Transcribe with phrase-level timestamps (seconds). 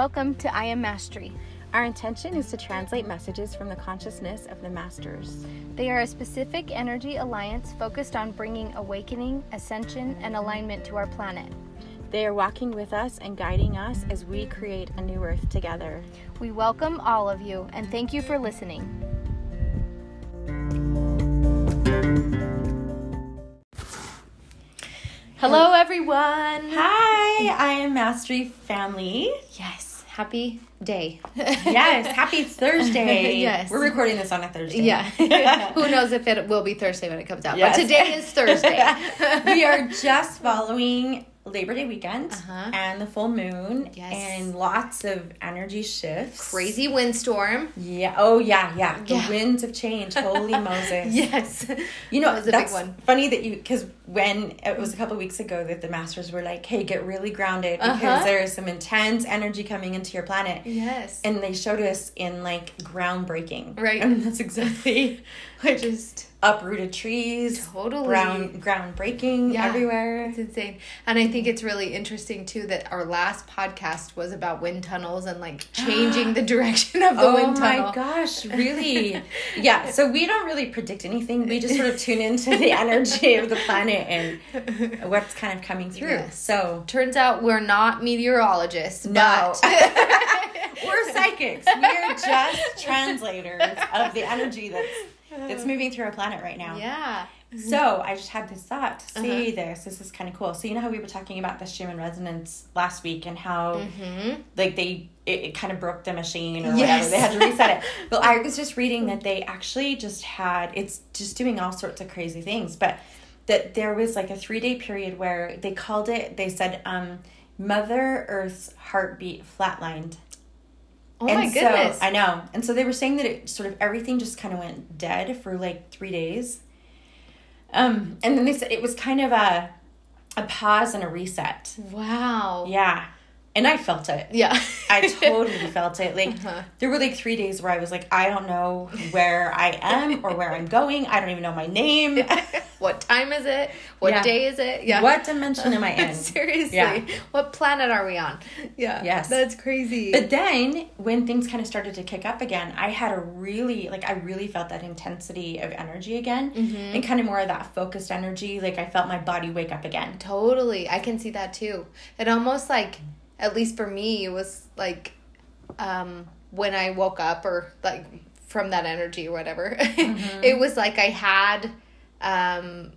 [0.00, 1.30] Welcome to I Am Mastery.
[1.74, 5.44] Our intention is to translate messages from the consciousness of the masters.
[5.76, 11.06] They are a specific energy alliance focused on bringing awakening, ascension, and alignment to our
[11.06, 11.52] planet.
[12.10, 16.02] They are walking with us and guiding us as we create a new earth together.
[16.38, 18.80] We welcome all of you and thank you for listening.
[25.36, 26.70] Hello, everyone.
[26.70, 29.30] Hi, I am Mastery family.
[29.52, 29.89] Yes,
[30.20, 31.18] happy day.
[31.36, 33.36] Yes, happy Thursday.
[33.48, 33.70] Yes.
[33.70, 34.82] We're recording this on a Thursday.
[34.82, 35.04] yeah.
[35.72, 37.56] Who knows if it will be Thursday when it comes out?
[37.56, 37.76] Yes.
[37.76, 38.78] But today is Thursday.
[39.46, 42.70] we are just following Labor Day weekend Uh-huh.
[42.72, 44.12] and the full moon Yes.
[44.40, 46.50] and lots of energy shifts.
[46.50, 47.68] Crazy windstorm.
[47.76, 48.14] Yeah.
[48.16, 48.98] Oh yeah, yeah.
[49.04, 49.28] The Yeah.
[49.28, 50.14] winds of change.
[50.14, 51.14] Holy Moses.
[51.14, 51.66] Yes.
[52.10, 52.94] You know, That was a big that's one.
[53.06, 56.42] funny that you because when it was a couple weeks ago that the masters were
[56.42, 58.24] like, "Hey, get really grounded because Uh-huh.
[58.24, 61.20] there is some intense energy coming into your planet." Yes.
[61.24, 64.00] And they showed us in like groundbreaking, Right.
[64.10, 65.22] And that's exactly
[65.62, 68.06] I just uprooted trees, Totally.
[68.06, 69.66] ground ground breaking Yeah.
[69.66, 70.26] everywhere.
[70.26, 70.78] It's insane.
[71.06, 75.26] And I think it's really interesting too that our last podcast was about wind tunnels
[75.26, 77.82] and like changing the direction of the oh wind tunnel.
[77.82, 79.22] Oh my gosh, really?
[79.56, 81.46] yeah, so we don't really predict anything.
[81.46, 85.64] We just sort of tune into the energy of the planet and what's kind of
[85.64, 86.08] coming through.
[86.08, 86.38] Yes.
[86.38, 89.04] So Turns out we're not meteorologists.
[89.06, 89.52] No.
[89.60, 89.60] But
[90.86, 91.66] we're psychics.
[91.76, 93.60] We're just translators
[93.92, 94.88] of the energy that's
[95.38, 96.76] that's moving through our planet right now.
[96.76, 97.26] yeah.
[97.68, 99.56] So I just had this thought to see Uh-huh.
[99.56, 99.82] this.
[99.84, 100.54] This is kind of cool.
[100.54, 103.74] So you know how we were talking about the Schumann resonance last week and how
[103.76, 104.42] Mm-hmm.
[104.56, 107.06] like they it, it kind of broke the machine or Yes.
[107.06, 107.10] whatever.
[107.10, 107.90] They had to reset it.
[108.10, 112.00] But I was just reading that they actually just had it's just doing all sorts
[112.00, 112.76] of crazy things.
[112.76, 112.98] But
[113.46, 116.36] that there was like a three day period where they called it.
[116.36, 117.18] They said um,
[117.58, 120.16] Mother Earth's heartbeat flatlined.
[121.20, 121.98] Oh and my goodness.
[121.98, 122.42] So, I know.
[122.54, 125.36] And so they were saying that it sort of everything just kind of went dead
[125.36, 126.60] for like three days.
[127.72, 129.70] Um, and then they said it was kind of a
[130.36, 131.74] a pause and a reset.
[131.90, 132.64] wow.
[132.68, 133.06] Yeah.
[133.60, 134.26] And I felt it.
[134.32, 134.58] Yeah.
[134.88, 136.16] I totally felt it.
[136.16, 136.62] Like Uh-huh.
[136.78, 140.24] there were like three days where I was like, I don't know where I am
[140.24, 141.04] or where I'm going.
[141.06, 142.24] I don't even know my name.
[142.78, 143.70] what time is it?
[143.98, 144.22] What Yeah.
[144.22, 144.84] day is it?
[144.84, 145.02] Yeah.
[145.02, 146.14] What dimension am I in?
[146.14, 146.74] Seriously.
[146.76, 147.02] Yeah.
[147.32, 148.38] What planet are we on?
[148.78, 149.04] Yeah.
[149.04, 149.28] Yes.
[149.28, 150.10] That's crazy.
[150.10, 153.90] But then when things kind of started to kick up again, I had a really
[153.90, 156.94] like I really felt that intensity of energy again Mm-hmm.
[156.94, 158.58] and kind of more of that focused energy.
[158.60, 160.16] Like I felt my body wake up again.
[160.18, 160.88] totally.
[160.88, 161.86] I can see that too.
[162.18, 162.96] It almost like
[163.40, 165.12] at least for me it was like
[165.78, 168.04] um when I woke up or like
[168.46, 169.76] from that energy or whatever.
[169.80, 170.44] Mm-hmm.
[170.44, 171.70] it was like I had
[172.20, 172.92] um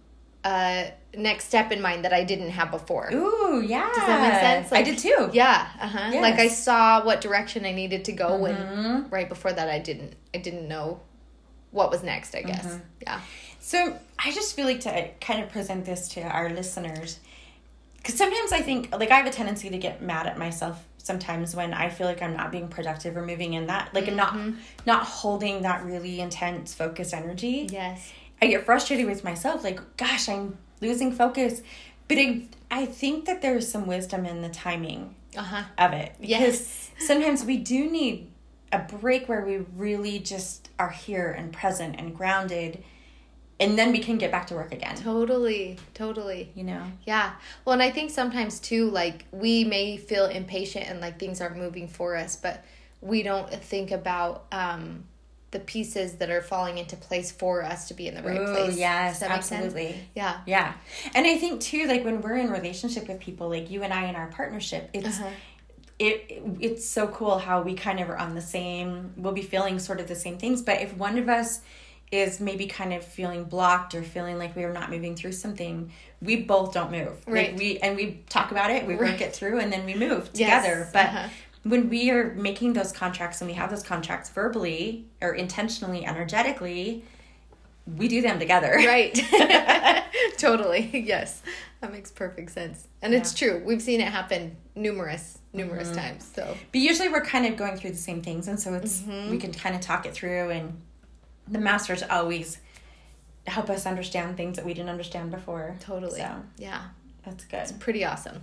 [0.46, 3.10] a next step in mind that I didn't have before.
[3.14, 3.88] Ooh, yeah.
[3.88, 4.74] Does that make sense?
[4.74, 5.30] I did too.
[5.32, 6.10] Yeah, uh-huh.
[6.12, 6.22] Yes.
[6.22, 10.16] Like I saw what direction I needed to go when right before that I didn't
[10.34, 11.00] I didn't know
[11.72, 12.66] what was next, I guess.
[12.66, 12.84] Mm-hmm.
[13.02, 13.22] Yeah.
[13.60, 17.20] So I just feel like to kind of present this to our listeners,
[18.04, 21.56] because sometimes I think like I have a tendency to get mad at myself sometimes
[21.56, 24.38] when I feel like I'm not being productive or moving in that like not
[24.86, 27.68] not holding that really intense focused energy.
[27.72, 28.12] Yes.
[28.42, 31.62] I get frustrated with myself, like, gosh, I'm losing focus.
[32.10, 35.64] But I, I think that there's some wisdom in the timing Uh-huh.
[35.78, 36.14] of it.
[36.20, 36.92] Because Yes.
[37.00, 38.30] sometimes we do need
[38.74, 42.84] a break where we really just are here and present and grounded,
[43.64, 44.96] and then we can get back to work again.
[44.96, 45.78] Totally.
[45.94, 46.52] Totally.
[46.56, 46.84] You know?
[47.06, 47.34] Yeah.
[47.66, 51.58] Well, and I think sometimes too, like we may feel impatient and like things aren't
[51.58, 52.64] moving for us, but
[53.02, 55.06] we don't think about um
[55.52, 58.54] the pieces that are falling into place for us to be in the right Ooh,
[58.54, 58.76] place.
[58.76, 59.52] yes, make sense?
[59.52, 59.96] absolutely.
[60.16, 60.42] Yeah.
[60.48, 60.74] Yeah.
[61.14, 64.06] And I think too, like when we're in relationship with people, like you and I
[64.06, 65.30] in our partnership, it's Uh-huh.
[66.00, 69.78] it it's so cool how we kind of are on the same we'll be feeling
[69.80, 70.64] sort of the same things.
[70.64, 71.62] But if one of us
[72.14, 75.92] is maybe kind of feeling blocked or feeling like we are not moving through something,
[76.22, 77.22] we both don't move.
[77.28, 77.52] Right.
[77.52, 79.12] Like we and we talk about it, we Right.
[79.12, 80.90] work it through and then we move Yes, together.
[80.94, 81.28] But uh-huh.
[81.64, 87.04] when we are making those contracts and we have those contracts verbally or intentionally, energetically,
[87.98, 88.74] we do them together.
[88.78, 89.14] Right.
[90.38, 90.90] totally.
[91.06, 91.42] Yes.
[91.82, 92.88] That makes perfect sense.
[93.02, 93.62] And it's true.
[93.66, 95.98] We've seen it happen numerous, numerous Mm-hmm.
[95.98, 96.32] times.
[96.34, 99.32] So, But usually we're kind of going through the same things, and so it's Mm-hmm.
[99.32, 100.80] we can kind of talk it through, and
[101.48, 102.58] the masters always
[103.48, 105.76] help us understand things that we didn't understand before.
[105.82, 106.20] totally.
[106.20, 106.82] So Yeah.
[107.26, 107.60] that's good.
[107.60, 108.42] It's pretty awesome.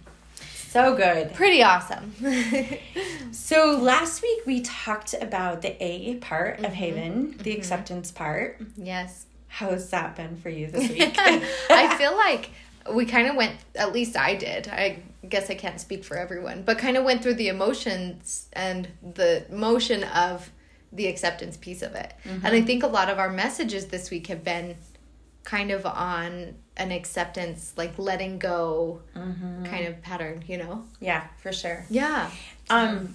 [0.69, 1.33] So good.
[1.35, 2.15] Pretty awesome.
[3.33, 6.65] So last week we talked about the A part Mm-hmm.
[6.65, 8.61] of Haven, the acceptance part.
[8.77, 9.27] yes.
[9.49, 11.17] How's that been for you this week?
[11.19, 12.51] I feel like
[12.95, 14.69] we kind of went, at least I did.
[14.69, 18.87] I guess I can't speak for everyone, but kind of went through the emotions and
[19.03, 20.51] the motion of
[20.93, 22.13] the acceptance piece of it.
[22.25, 24.77] And I think a lot of our messages this week have been
[25.45, 30.85] kind of on an acceptance, like letting go kind of pattern, you know?
[31.01, 31.85] Yeah, for sure.
[31.91, 32.31] Yeah.
[32.69, 33.15] Um,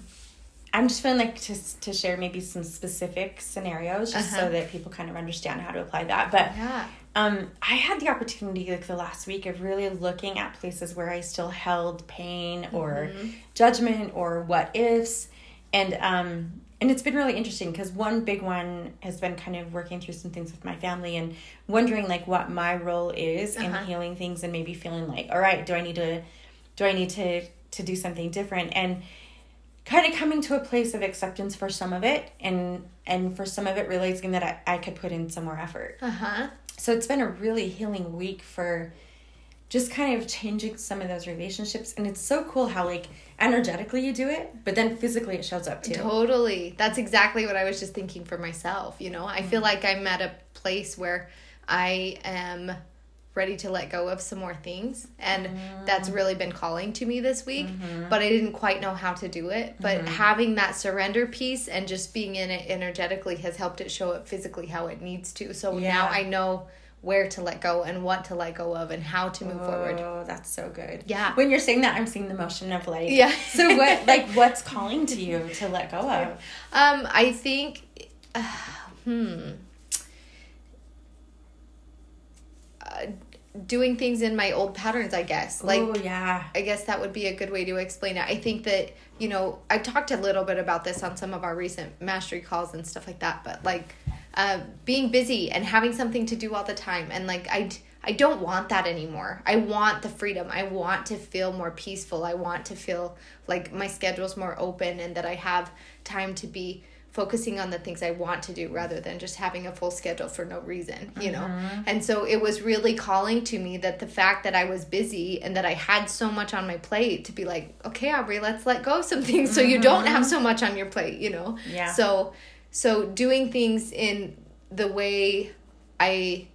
[0.72, 4.46] I'm just feeling like to to share maybe some specific scenarios just Uh-huh.
[4.46, 6.30] so that people kind of understand how to apply that.
[6.30, 6.86] But Yeah.
[7.14, 11.08] um, I had the opportunity like the last week of really looking at places where
[11.10, 13.10] I still held pain or
[13.54, 15.28] judgment or what ifs,
[15.72, 19.72] and um, and it's been really interesting because one big one has been kind of
[19.72, 21.34] working through some things with my family and
[21.66, 23.84] wondering like what my role is in Uh-huh.
[23.84, 26.22] healing things and maybe feeling like all right do I need to
[26.76, 27.42] do I need to
[27.72, 29.02] to do something different and
[29.84, 33.46] kind of coming to a place of acceptance for some of it and and for
[33.46, 36.46] some of it realizing that I, I could put in some more effort Uh huh.
[36.76, 38.92] so it's been a really healing week for
[39.68, 43.06] just kind of changing some of those relationships and it's so cool how like
[43.40, 46.74] energetically you do it but then physically it shows up too Totally.
[46.76, 48.96] That's exactly what I was just thinking for myself.
[48.98, 49.82] You know, I feel mm-hmm.
[49.82, 51.28] like I'm at a place where
[51.68, 52.72] I am
[53.34, 55.06] ready to let go of some more things.
[55.18, 55.50] And
[55.84, 56.14] that's mm.
[56.14, 57.66] really been calling to me this week.
[57.66, 58.08] Mm-hmm.
[58.08, 59.76] But I didn't quite know how to do it.
[59.78, 60.06] But mm-hmm.
[60.06, 64.26] having that surrender piece and just being in it energetically has helped it show up
[64.26, 65.52] physically how it needs to.
[65.52, 66.66] So now I know
[67.06, 69.96] where to let go and what to let go of and how to move forward.
[70.00, 71.04] Oh, that's so good.
[71.06, 71.36] Yeah.
[71.36, 73.30] When you're saying that, I'm seeing the motion of like, Yeah.
[73.30, 76.26] so what, like, what's calling to you to let go of?
[76.72, 77.86] Um, I think,
[78.34, 78.42] uh,
[79.04, 79.50] hmm,
[82.84, 83.06] uh,
[83.68, 85.14] doing things in my old patterns.
[85.14, 86.42] I guess, like, oh yeah.
[86.56, 88.24] I guess that would be a good way to explain it.
[88.28, 91.44] I think that you know I talked a little bit about this on some of
[91.44, 93.44] our recent mastery calls and stuff like that.
[93.44, 93.94] But like,
[94.36, 97.70] uh, being busy and having something to do all the time, and like I,
[98.04, 99.42] I don't want that anymore.
[99.46, 100.48] I want the freedom.
[100.50, 102.24] I want to feel more peaceful.
[102.24, 103.16] I want to feel
[103.46, 105.70] like my schedule's more open and that I have
[106.04, 109.66] time to be focusing on the things I want to do rather than just having
[109.66, 111.46] a full schedule for no reason, you know?
[111.86, 115.40] And so it was really calling to me that the fact that I was busy
[115.42, 118.66] and that I had so much on my plate to be like, okay, Aubrey, let's
[118.66, 121.30] let go of some things so you don't have so much on your plate, you
[121.30, 121.56] know?
[121.66, 121.90] Yeah.
[121.90, 122.34] So
[122.76, 124.36] so doing things in
[124.70, 125.52] the way
[125.98, 126.48] I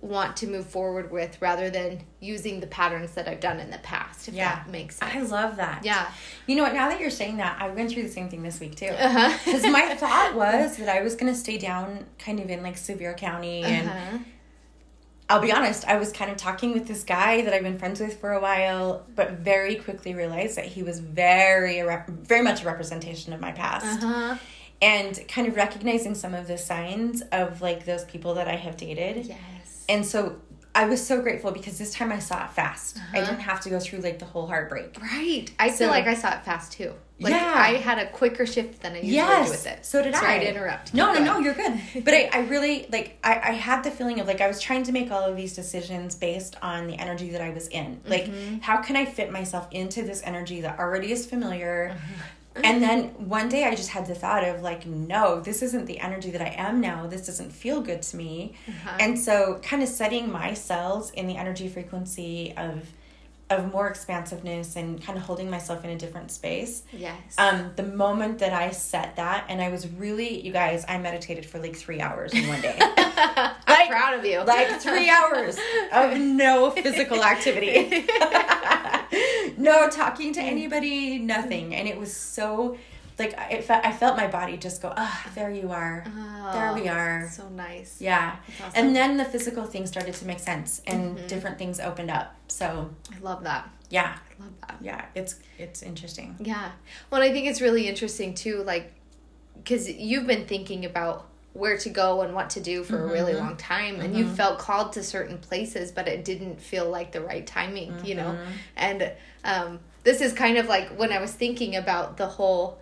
[0.00, 3.78] want to move forward with rather than using the patterns that I've done in the
[3.78, 4.54] past, if Yeah.
[4.56, 5.14] that makes sense.
[5.14, 5.84] I love that.
[5.84, 6.10] Yeah.
[6.46, 6.72] You know what?
[6.74, 8.86] Now that you're saying that, I went through the same thing this week too.
[8.88, 9.36] Uh-huh.
[9.44, 12.76] Because my thought was that I was going to stay down kind of in like
[12.76, 13.62] Sevier County.
[13.62, 14.18] And Uh-huh.
[15.30, 18.00] I'll be honest, I was kind of talking with this guy that I've been friends
[18.00, 22.66] with for a while, but very quickly realized that he was very, very much a
[22.66, 24.02] representation of my past.
[24.02, 24.36] Uh-huh.
[24.80, 28.76] And kind of recognizing some of the signs of like those people that I have
[28.76, 29.26] dated.
[29.26, 29.84] Yes.
[29.88, 30.36] And so
[30.74, 32.98] I was so grateful because this time I saw it fast.
[33.12, 33.30] I Uh-huh.
[33.30, 34.96] didn't have to go through like the whole heartbreak.
[35.02, 35.46] Right.
[35.58, 36.92] I So- feel like I saw it fast too.
[37.18, 37.52] Like Yeah.
[37.56, 39.84] I had a quicker shift than I usually yes, do with it.
[39.84, 40.38] So did Sorry I.
[40.38, 40.94] to interrupt.
[40.94, 41.80] No, Keep no, no, you're good.
[42.04, 44.84] But I, I really like I, I had the feeling of like I was trying
[44.84, 48.00] to make all of these decisions based on the energy that I was in.
[48.06, 48.58] Like Mm-hmm.
[48.58, 51.96] how can I fit myself into this energy that already is familiar?
[51.96, 52.14] Mm-hmm.
[52.56, 56.00] And then one day I just had the thought of like, no, this isn't the
[56.00, 57.06] energy that I am now.
[57.06, 58.54] This doesn't feel good to me.
[58.66, 58.96] Uh-huh.
[58.98, 62.84] And so kind of setting my cells in the energy frequency of
[63.50, 66.82] of more expansiveness and kind of holding myself in a different space.
[66.92, 67.16] Yes.
[67.38, 71.46] Um, the moment that I set that, and I was really, you guys, I meditated
[71.46, 72.76] for like three hours in one day.
[72.80, 74.40] I'm like- proud of you.
[74.40, 75.56] like three hours
[75.92, 78.06] of no physical activity.
[79.58, 81.74] no talking to anybody, nothing.
[81.74, 82.76] And it was so,
[83.18, 86.04] like, I, it fe- I felt my body just go, ah, there you are.
[86.52, 87.28] there we Oh, are.
[87.30, 88.00] So nice.
[88.00, 88.36] Yeah.
[88.60, 88.72] Awesome.
[88.74, 91.26] And then the physical things started to make sense and Mm-hmm.
[91.26, 92.34] different things opened up.
[92.48, 93.68] So, I love that.
[93.90, 94.16] yeah.
[94.38, 94.76] I love that.
[94.80, 96.36] Yeah, it's it's interesting.
[96.38, 96.70] Yeah.
[97.10, 98.92] Well, I think it's really interesting too, like,
[99.56, 101.27] because you've been thinking about
[101.58, 103.46] where to go and what to do for a really mm-hmm.
[103.46, 104.34] long time, and you mm-hmm.
[104.34, 108.32] felt called to certain places, but it didn't feel like the right timing, you know?
[108.32, 108.52] Mm-hmm.
[108.76, 109.12] And
[109.44, 112.80] um, this is kind of like when I was thinking about the whole.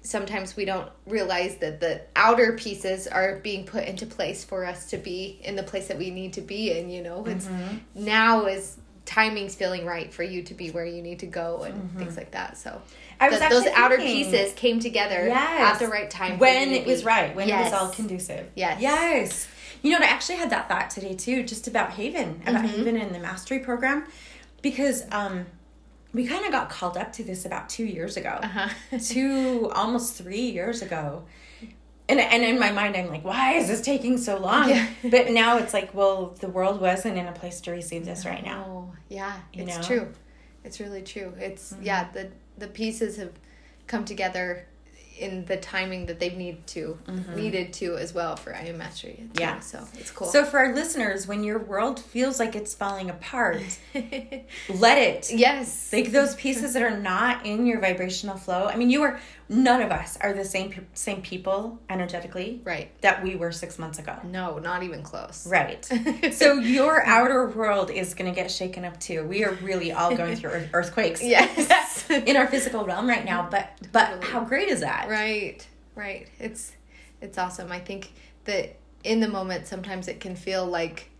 [0.00, 4.90] Sometimes we don't realize that the outer pieces are being put into place for us
[4.90, 7.24] to be in the place that we need to be in, you know?
[7.26, 7.48] It's
[7.94, 11.98] now is timing's feeling right for you to be where you need to go and
[11.98, 12.56] things like that.
[12.56, 12.80] So
[13.20, 15.74] I was that those actually outer pieces came together Yes.
[15.74, 17.60] at the right time when it was right when Yes.
[17.68, 18.80] it was all conducive Yes.
[18.80, 19.48] yes
[19.82, 22.76] you know what i actually had that thought today too just about haven about Mm-hmm.
[22.76, 24.04] haven and the mastery program
[24.62, 25.46] because um
[26.14, 28.98] we kind of got called up to this about two years ago Uh-huh.
[28.98, 31.24] two almost three years ago
[32.08, 34.86] and, and in my mind i'm like why is this taking so long Yeah.
[35.04, 38.44] but now it's like well the world wasn't in a place to receive this right
[38.44, 39.82] now Oh, yeah, You it's know?
[39.82, 40.12] true.
[40.64, 41.32] it's really true.
[41.38, 43.32] It's yeah, the the pieces have
[43.86, 44.66] come together
[45.18, 46.96] in the timing that they've need to
[47.34, 49.14] needed to as well for I am mastery.
[49.16, 49.22] too.
[49.24, 49.40] Mm-hmm.
[49.40, 49.58] Yeah.
[49.60, 50.28] so it's cool.
[50.28, 53.60] So for our listeners, when your world feels like it's falling apart,
[54.68, 55.30] let it.
[55.32, 58.66] yes, Like those pieces that are not in your vibrational flow.
[58.66, 62.90] I mean, you are none of us are the same pe- same people energetically right.
[63.00, 64.16] that we were 6 months ago.
[64.24, 65.46] No, not even close.
[65.46, 65.84] Right.
[66.32, 69.24] so your outer world is going to get shaken up too.
[69.24, 71.22] We are really all going through earthquakes.
[71.28, 72.08] Yes.
[72.10, 74.26] in our physical realm right now, but but Totally.
[74.32, 75.08] how great is that?
[75.08, 76.28] Right, right.
[76.38, 76.72] It's
[77.20, 77.70] it's awesome.
[77.70, 78.12] I think
[78.44, 81.10] that in the moment sometimes it can feel like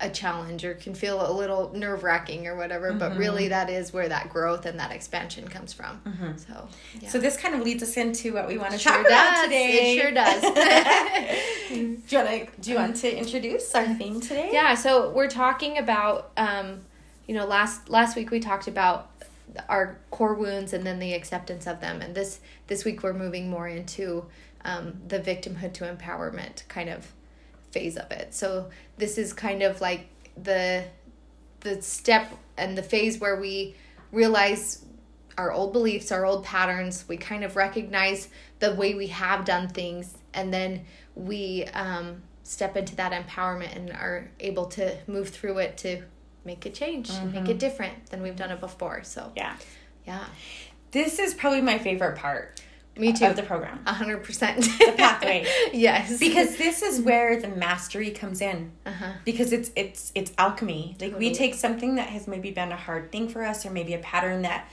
[0.00, 3.18] a challenge or can feel a little nerve wracking or whatever, but Mm-hmm.
[3.18, 6.00] really that is where that growth and that expansion comes from.
[6.36, 6.68] So
[7.00, 7.08] yeah.
[7.08, 9.96] So this kind of leads us into what we want to Sure talk about today.
[9.96, 10.42] It sure does.
[11.68, 14.50] do you want to do you want to introduce our theme today?
[14.52, 16.80] yeah, so we're talking about um,
[17.26, 19.10] you know, last last week we talked about
[19.68, 22.00] our core wounds and then the acceptance of them.
[22.00, 24.26] And this this week we're moving more into
[24.64, 27.12] um, the victimhood to empowerment kind of
[27.78, 28.34] phase of it.
[28.34, 30.08] So this is kind of like
[30.42, 30.84] the
[31.60, 33.74] the step and the phase where we
[34.12, 34.84] realize
[35.36, 37.04] our old beliefs, our old patterns.
[37.08, 42.76] We kind of recognize the way we have done things, and then we um, step
[42.76, 46.02] into that empowerment and are able to move through it to
[46.44, 49.02] make a change, make it different than we've done it before.
[49.04, 49.54] So Yeah.
[50.06, 50.24] yeah,
[50.92, 52.57] This is probably my favorite part
[52.98, 53.26] me too.
[53.26, 53.80] of the program.
[53.86, 54.62] A hundred percent.
[54.62, 55.46] The pathway.
[55.72, 56.18] yes.
[56.18, 58.72] Because this is where the mastery comes in.
[58.86, 59.12] uh-huh.
[59.24, 60.96] Because it's it's it's alchemy.
[61.00, 63.94] Like we take something that has maybe been a hard thing for us or maybe
[63.94, 64.68] a pattern that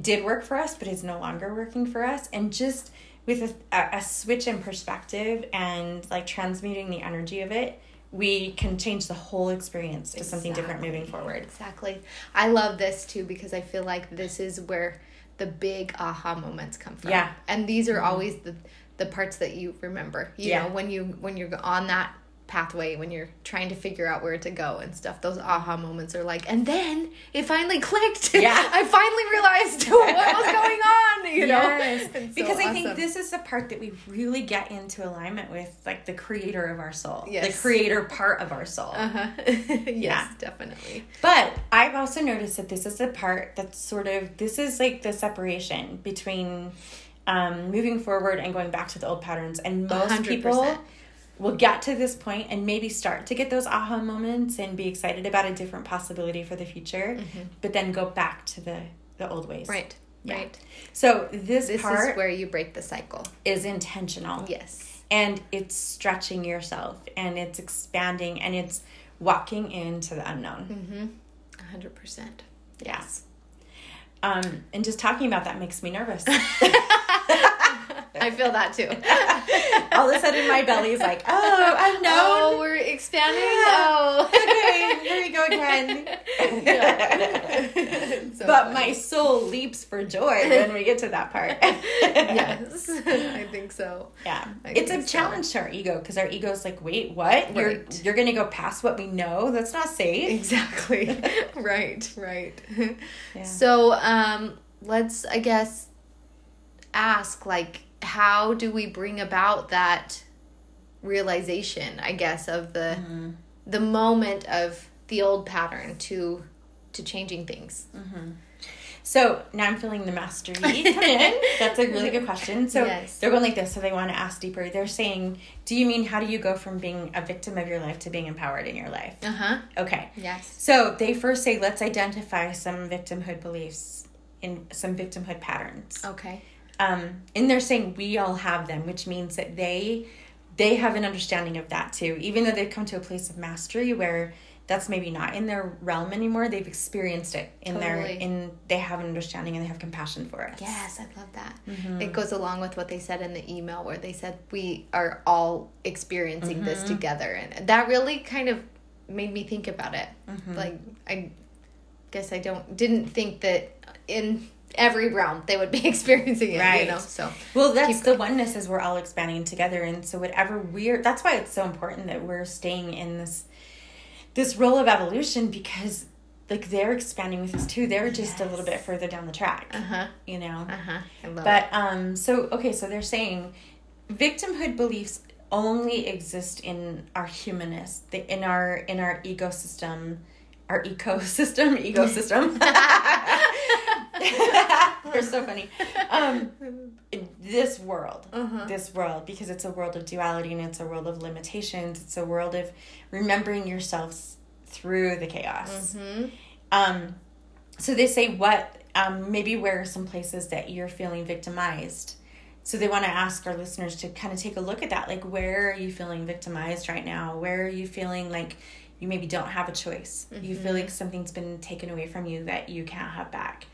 [0.00, 2.90] did work for us but is no longer working for us and just
[3.24, 7.80] with a, a, a switch in perspective and like transmuting the energy of it
[8.12, 12.00] we can change the whole experience to something different moving forward Exactly.
[12.34, 15.00] I love this too because I feel like this is where
[15.38, 17.10] the big aha moments come from.
[17.10, 17.32] Yeah.
[17.48, 18.06] And these are mm-hmm.
[18.06, 18.54] always the
[18.96, 20.32] the parts that you remember.
[20.36, 20.62] You Yeah.
[20.62, 22.14] know, when you when you're on that
[22.46, 26.14] pathway when you're trying to figure out where to go and stuff those aha moments
[26.14, 28.54] are like and then it finally clicked Yeah.
[28.72, 32.10] i finally realized what was going on you know Yes.
[32.12, 35.70] So because I think this is the part that we really get into alignment with,
[35.86, 38.92] like the creator of our soul, the creator part of our soul.
[38.94, 40.28] uh-huh yes Yeah.
[40.38, 44.78] definitely But I've also noticed that this is the part that's sort of this is
[44.80, 46.72] like the separation between
[47.26, 49.58] um, moving forward and going back to the old patterns.
[49.58, 50.26] And most 100%.
[50.26, 50.78] people
[51.38, 54.86] will get to this point and maybe start to get those aha moments and be
[54.88, 57.18] excited about a different possibility for the future,
[57.60, 58.80] but then go back to the
[59.18, 59.66] the old ways.
[59.66, 59.72] Mm-hmm.
[59.72, 59.96] right
[60.26, 60.34] Yeah.
[60.36, 60.58] right
[60.92, 65.74] So this, this part is where you break the cycle is intentional yes and it's
[65.74, 68.82] stretching yourself and it's expanding and it's
[69.20, 70.66] walking into the unknown.
[70.68, 71.06] mm-hmm
[71.78, 72.28] 100%
[72.84, 73.22] Yes.
[74.22, 76.24] Um, and just talking about that makes me nervous.
[78.20, 78.88] I feel that too.
[79.96, 82.12] All of a sudden, my belly's like, oh, unknown.
[82.46, 83.42] Oh, we're expanding.
[83.42, 86.06] Oh, okay, here we go again.
[88.36, 88.74] So but funny.
[88.74, 91.56] my soul leaps for joy when we get to that part.
[91.62, 94.08] yes, I think so.
[94.24, 95.06] Yeah, I it's a so.
[95.06, 97.54] challenge to our ego because our ego's like, wait, what?
[97.54, 99.50] You're you're gonna go past what we know?
[99.50, 100.30] That's not safe.
[100.30, 101.18] Exactly.
[101.54, 102.12] right.
[102.16, 102.60] Right.
[103.34, 103.42] Yeah.
[103.44, 105.88] So, um, let's I guess
[106.94, 110.22] ask like, how do we bring about that
[111.02, 111.98] realization?
[112.00, 113.30] I guess of the Mm-hmm.
[113.66, 116.42] the moment of the old pattern to
[116.92, 117.86] to changing things.
[119.02, 121.34] So now I'm feeling the mastery come in.
[121.60, 122.68] That's a really good question.
[122.68, 123.18] So Yes.
[123.18, 123.72] they're going like this.
[123.72, 124.68] So they want to ask deeper.
[124.68, 127.78] They're saying, "Do you mean how do you go from being a victim of your
[127.78, 129.58] life to being empowered in your life?" Uh huh.
[129.78, 130.10] Okay.
[130.16, 130.52] Yes.
[130.58, 134.08] So they first say, "Let's identify some victimhood beliefs
[134.42, 136.42] in some victimhood patterns." Okay.
[136.78, 140.06] Um, and they're saying we all have them, which means that they
[140.56, 142.16] they have an understanding of that too.
[142.20, 144.32] Even though they've come to a place of mastery where
[144.66, 149.00] that's maybe not in their realm anymore, they've experienced it in their in they have
[149.00, 150.60] an understanding and they have compassion for us.
[150.60, 151.58] Yes, I love that.
[151.68, 152.02] Mm-hmm.
[152.02, 155.22] It goes along with what they said in the email where they said we are
[155.26, 156.88] all experiencing this Mm-hmm.
[156.88, 157.32] together.
[157.32, 158.60] And that really kind of
[159.08, 160.08] made me think about it.
[160.28, 160.54] Mm-hmm.
[160.54, 161.30] Like I
[162.10, 163.70] guess I don't didn't think that
[164.08, 166.84] in every realm they would be experiencing it, Right.
[166.86, 166.98] you know.
[166.98, 171.22] So Well, that's the oneness is we're all expanding together, and so whatever we're that's
[171.24, 173.44] why it's so important that we're staying in this
[174.34, 176.06] this role of evolution because
[176.48, 177.86] like they're expanding with us too.
[177.86, 180.06] They're just a little bit further down the track, uh-huh.
[180.26, 180.66] you know.
[180.68, 180.98] Uh-huh.
[181.24, 183.52] I love But um, so okay, so they're saying
[184.08, 190.18] victimhood beliefs only exist in our humanness, the, in our in our ecosystem,
[190.68, 192.58] our ecosystem, ecosystem.
[195.36, 195.68] So funny.
[196.10, 196.50] Um,
[197.40, 198.64] this world, Uh-huh.
[198.66, 202.00] this world, because it's a world of duality and it's a world of limitations.
[202.02, 202.70] It's a world of
[203.10, 205.94] remembering yourselves through the chaos.
[205.94, 206.26] Mm-hmm.
[206.72, 207.14] Um,
[207.78, 212.16] so they say what um, maybe where are some places that you're feeling victimized.
[212.62, 215.06] So they want to ask our listeners to kind of take a look at that.
[215.06, 217.36] Like, where are you feeling victimized right now?
[217.38, 218.56] Where are you feeling like
[218.98, 220.26] you maybe don't have a choice?
[220.42, 223.66] You feel like something's been taken away from you that you can't have back.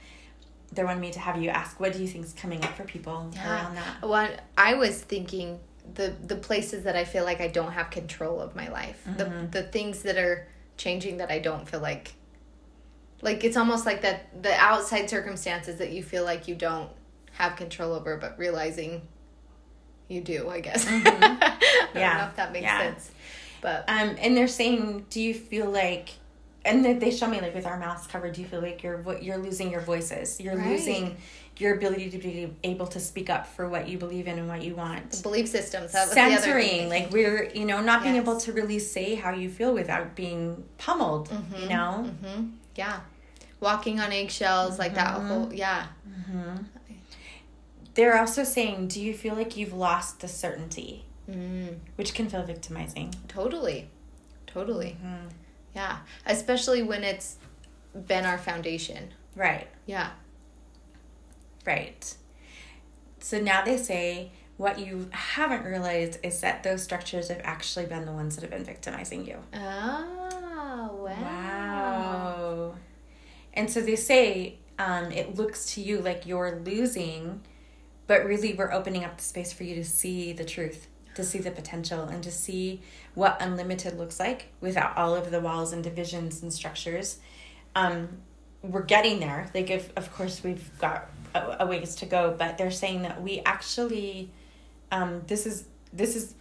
[0.72, 2.84] They wanted me to have you ask, what do you think is coming up for
[2.84, 4.02] people around that?
[4.02, 5.60] Well, I was thinking
[5.94, 9.18] the the places that I feel like I don't have control of my life, Mm-hmm.
[9.50, 12.14] the the things that are changing that I don't feel like.
[13.20, 16.90] Like it's almost like that the outside circumstances that you feel like you don't
[17.32, 19.02] have control over, but realizing
[20.08, 20.48] you do.
[20.48, 20.86] I guess.
[20.88, 21.98] I don't Mm-hmm.
[21.98, 22.16] Yeah.
[22.18, 22.78] know if that makes Yeah.
[22.78, 23.10] sense,
[23.60, 26.10] but Um, and they're saying, do you feel like,
[26.64, 28.98] and they, they show me like with our mouths covered, do you feel like you're
[28.98, 30.40] vo- you're losing your voices?
[30.40, 30.70] You're Right.
[30.70, 31.16] losing
[31.58, 34.62] your ability to be able to speak up for what you believe in and what
[34.62, 35.10] you want.
[35.10, 35.92] The belief systems.
[35.92, 36.88] That the other Censoring, thing.
[36.88, 40.64] like we're you know not being able to really say how you feel without being
[40.78, 41.28] pummeled.
[41.60, 42.42] You know, hmm
[42.74, 43.00] Yeah.
[43.60, 45.28] Walking on eggshells, like that Mm-hmm.
[45.28, 45.86] whole, yeah.
[47.94, 52.42] they're also saying, do you feel like you've lost the certainty, Mm, which can feel
[52.42, 53.14] victimizing?
[53.28, 53.88] totally.
[54.46, 54.96] Totally.
[55.74, 55.98] Yeah.
[56.26, 57.36] Especially when it's
[58.06, 59.12] been our foundation.
[59.36, 59.68] Right.
[59.86, 60.10] Yeah.
[61.66, 62.14] Right.
[63.20, 68.04] So now they say what you haven't realized is that those structures have actually been
[68.04, 69.38] the ones that have been victimizing you.
[69.54, 71.12] Oh, wow.
[71.22, 72.74] Wow.
[73.54, 77.40] And so they say um, it looks to you like you're losing,
[78.06, 81.38] but really we're opening up the space for you to see the truth, to see
[81.38, 82.80] the potential, and to see
[83.14, 87.18] what unlimited looks like without all of the walls and divisions and structures.
[87.74, 88.08] Um,
[88.62, 89.50] we're getting there.
[89.54, 93.20] Like, if of course we've got a, a ways to go, but they're saying that
[93.22, 94.30] we actually,
[94.90, 96.34] um, this is this is,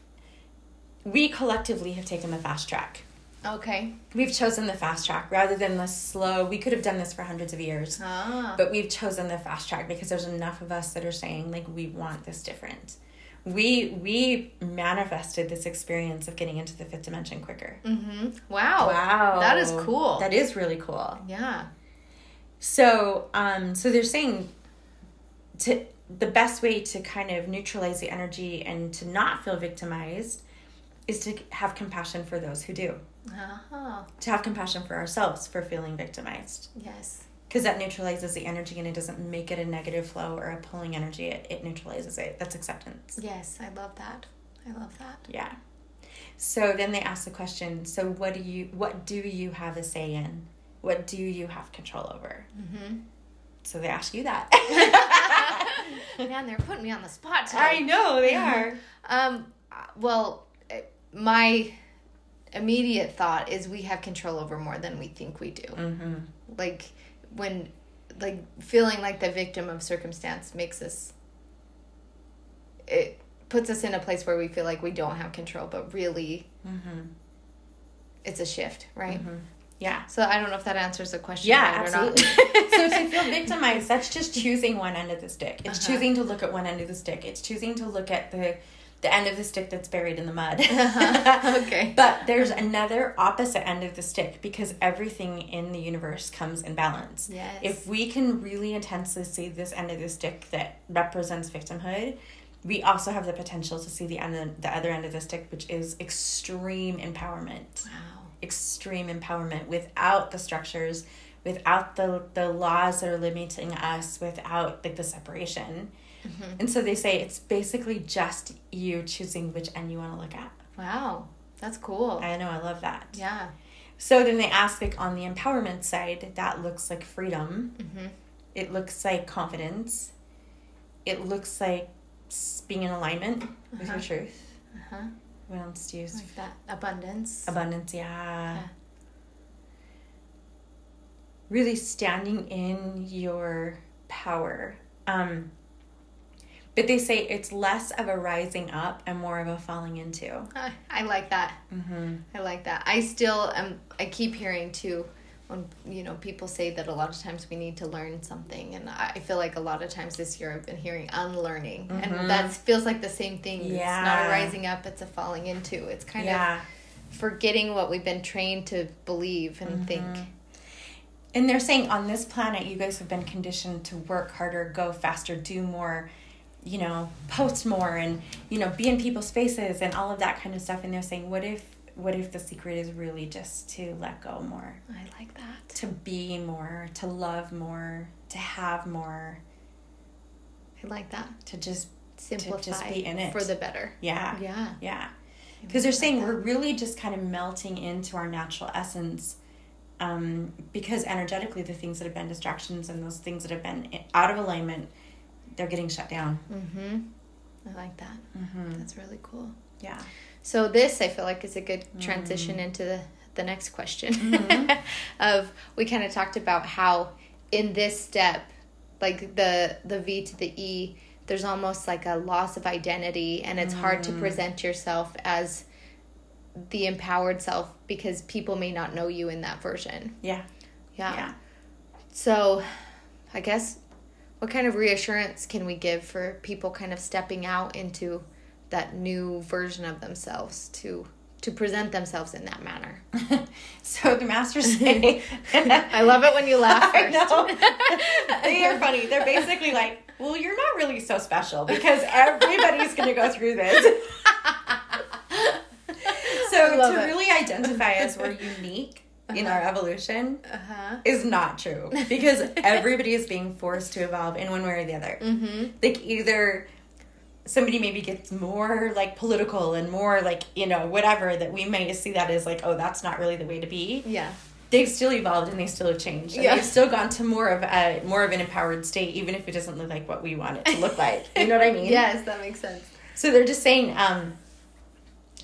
[1.04, 3.02] we collectively have taken the fast track
[3.44, 3.94] Okay.
[4.14, 7.24] we've chosen the fast track rather than the slow we could have done this for
[7.24, 8.54] hundreds of years Ah.
[8.56, 11.66] but we've chosen the fast track because there's enough of us that are saying like
[11.76, 12.98] we want this different
[13.46, 18.28] we we manifested this experience of getting into the fifth dimension quicker mm-hmm.
[18.50, 18.88] Wow.
[18.88, 20.20] wow That is cool.
[20.20, 21.66] that is really cool yeah.
[22.60, 24.50] so um so they're saying
[25.60, 25.86] to
[26.20, 30.44] the best way to kind of neutralize the energy and to not feel victimized
[31.08, 32.94] is to have compassion for those who do
[33.32, 34.04] Uh-huh.
[34.20, 37.24] to have compassion for ourselves for feeling victimized Yes.
[37.52, 40.58] Because that neutralizes the energy and it doesn't make it a negative flow or a
[40.58, 43.58] pulling energy it, it neutralizes it that's acceptance Yes.
[43.60, 44.26] I love that.
[44.68, 45.18] I love that.
[45.30, 45.52] yeah
[46.38, 49.84] so then they ask the question so what do you what do you have a
[49.84, 50.48] say in
[50.82, 52.98] what do you have control over Mm-hmm.
[53.64, 54.48] so they ask you that
[56.18, 57.60] Man, they're putting me on the spot today.
[57.60, 58.78] i know they are
[59.10, 59.52] Um,
[59.96, 60.82] well, eh,
[61.14, 61.74] my
[62.54, 65.64] immediate thought is we have control over more than we think we do.
[65.74, 66.14] mm-hmm.
[66.58, 66.84] Like
[67.36, 67.70] when,
[68.20, 71.14] like feeling like the victim of circumstance makes us.
[72.88, 75.94] It puts us in a place where we feel like we don't have control, but
[75.94, 77.00] really, Mm-hmm.
[78.24, 79.20] it's a shift, right?
[79.80, 81.50] yeah So I don't know if that answers the question.
[81.50, 82.72] yeah right absolutely Or not.
[82.72, 85.94] so to feel victimized that's just choosing one end of the stick it's Uh-huh.
[85.94, 88.58] choosing to look at one end of the stick it's choosing to look at the
[89.02, 91.58] the end of the stick that's buried in the mud Uh-huh.
[91.64, 91.94] Okay.
[91.98, 96.76] but there's another opposite end of the stick because everything in the universe comes in
[96.76, 97.56] balance Yes.
[97.62, 102.18] if we can really intensely see this end of the stick that represents victimhood
[102.64, 105.48] we also have the potential to see the end the other end of the stick
[105.52, 107.92] which is extreme empowerment wow.
[108.44, 111.06] extreme empowerment without the structures
[111.44, 115.90] without the the laws that are limiting us without like the separation
[116.26, 116.60] Mm-hmm.
[116.60, 120.36] and so they say it's basically just you choosing which end you want to look
[120.36, 121.28] at Wow.
[121.60, 122.20] That's cool.
[122.22, 123.50] i know i love that yeah.
[123.98, 128.08] so then they ask like on the empowerment side that looks like freedom Mm-hmm.
[128.56, 130.12] it looks like confidence
[131.06, 131.90] it looks like
[132.68, 134.00] being in alignment with your Uh-huh.
[134.08, 134.42] truth
[134.76, 135.04] Uh-huh.
[135.48, 137.46] what else do you use Like that abundance.
[137.48, 138.54] abundance yeah.
[138.56, 138.68] Yeah.
[141.50, 144.76] really standing in your power
[145.08, 145.52] um
[146.76, 150.34] but they say it's less of a rising up and more of a falling into
[150.34, 151.54] I, ah, I like that.
[151.74, 152.16] mm-hmm.
[152.34, 152.84] I like that.
[152.86, 153.80] I still am.
[154.00, 155.06] I keep hearing too,
[155.48, 158.76] when you know people say that a lot of times we need to learn something,
[158.76, 162.12] and I feel like a lot of times this year I've been hearing unlearning, and
[162.12, 162.28] mm-hmm.
[162.28, 163.66] that feels like the same thing.
[163.66, 165.88] It's not a rising up; it's a falling into.
[165.88, 166.62] It's kind yeah of
[167.12, 169.84] forgetting what we've been trained to believe and mm-hmm.
[169.84, 170.18] think.
[171.36, 174.92] and they're saying on this planet you guys have been conditioned to work harder go
[174.94, 176.10] faster do more
[176.64, 180.40] you know post more and you know be in people's faces and all of that
[180.42, 181.64] kind of stuff and they're saying what if
[181.96, 185.70] what if the secret is really just to let go more I like that.
[185.76, 189.40] to be more to love more to have more
[190.84, 191.28] I like that.
[191.48, 193.32] to just Simplify just be in it.
[193.32, 193.94] for the better.
[194.02, 194.74] yeah Yeah.
[194.82, 195.08] yeah
[195.64, 199.36] because they're saying we're really just kind of melting into our natural essence
[200.00, 203.88] um, because energetically the things that have been distractions and those things that have been
[204.16, 204.90] out of alignment
[205.56, 207.00] they're getting shut down Mm-hmm.
[207.70, 208.18] I like that.
[208.38, 208.72] mm-hmm.
[208.80, 209.50] That's really cool.
[209.80, 210.02] yeah
[210.42, 212.66] So this I feel like is a good transition Mm.
[212.66, 213.02] into the
[213.36, 214.78] the next question Mhm.
[215.20, 217.12] of we kind of talked about how
[217.52, 218.42] in this step
[219.00, 223.60] like the the V to the E there's almost like a loss of identity and
[223.60, 224.04] it's hard Mm.
[224.08, 225.64] to present yourself as
[226.72, 230.16] the empowered self because people may not know you in that version.
[230.22, 230.42] yeah
[230.98, 231.16] Yeah.
[231.16, 231.34] yeah
[232.12, 232.62] So,
[233.34, 233.78] I guess
[234.42, 238.24] what kind of reassurance can we give for people kind of stepping out into
[238.72, 241.06] that new version of themselves to
[241.42, 243.04] to present themselves in that manner?
[243.84, 245.22] so the masters say
[245.54, 248.42] I love it when you laugh I know.
[248.44, 249.06] they are funny.
[249.06, 253.58] They're basically like, well, you're not really so special because everybody's going to go through
[253.58, 253.86] this.
[256.50, 257.06] So to it.
[257.06, 259.01] really identify as we're unique
[259.36, 260.98] in our evolution Uh-huh.
[261.06, 264.96] is not true because everybody is being forced to evolve in one way or the
[264.96, 265.18] other.
[265.22, 265.66] Mm-hmm.
[265.84, 266.68] Like either
[267.46, 271.92] somebody maybe gets more like political and more like you know whatever that we may
[271.94, 274.32] see that as like oh that's not really the way to be Yeah.
[274.70, 276.36] they've still evolved and they still have changed.
[276.36, 276.56] And Yeah.
[276.56, 279.54] They've still gone to more of a more of an empowered state, even if it
[279.54, 281.26] doesn't look like what we want it to look like.
[281.36, 281.86] You know what I mean?
[282.00, 282.84] Yes, that makes sense.
[283.16, 284.34] So they're just saying, um,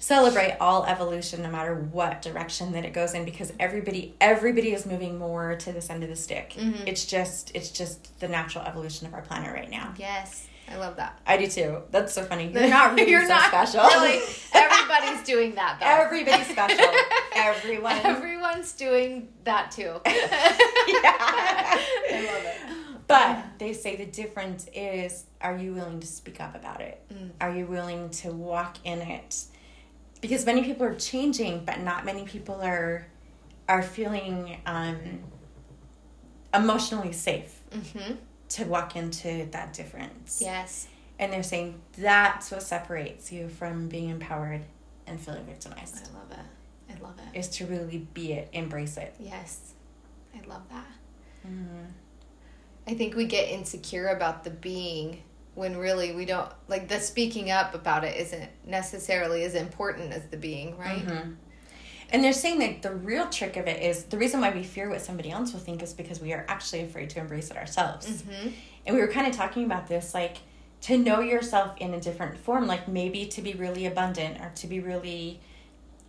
[0.08, 4.86] celebrate all evolution, no matter what direction that it goes in, because everybody everybody is
[4.86, 6.54] moving more to this end of the stick.
[6.58, 6.88] Mhm.
[6.88, 9.94] It's just it's just the natural evolution of our planet right now.
[9.98, 10.48] Yes.
[10.70, 11.18] I love that.
[11.26, 11.82] I do too.
[11.92, 12.52] That's so funny.
[12.52, 13.84] You're not really You're so not special.
[13.84, 14.22] Really,
[14.54, 15.86] everybody's doing that though.
[15.86, 16.86] Everybody's special.
[17.36, 17.98] Everyone.
[18.04, 19.94] Everyone's doing that too.
[20.06, 21.18] Yeah.
[21.20, 22.58] I love it.
[23.08, 27.02] But they say the difference is are you willing to speak up about it?
[27.14, 27.30] Mm.
[27.40, 29.46] Are you willing to walk in it?
[30.22, 33.08] Because many people are changing, but not many people are
[33.70, 34.98] are feeling um,
[36.54, 38.14] emotionally safe Mm-hmm.
[38.50, 40.40] to walk into that difference.
[40.42, 40.88] Yes.
[41.20, 44.62] And they're saying that's what separates you from being empowered
[45.06, 46.08] and feeling victimized.
[46.10, 46.94] I love it.
[46.96, 47.38] I love it.
[47.38, 49.14] Is to really be it, embrace it.
[49.20, 49.74] Yes.
[50.34, 50.86] I love that.
[51.46, 51.86] Mm-hmm.
[52.88, 55.22] I think we get insecure about the being
[55.58, 60.24] when really we don't like the speaking up about it isn't necessarily as important as
[60.28, 61.04] the being, right?
[61.04, 61.36] Mhm.
[62.12, 64.88] And they're saying that the real trick of it is the reason why we fear
[64.88, 68.08] what somebody else will think is because we are actually afraid to embrace it ourselves.
[68.08, 68.50] Mm-hmm.
[68.86, 70.38] And we were kind of talking about this like
[70.82, 74.68] to know yourself in a different form, like maybe to be really abundant or to
[74.68, 75.42] be really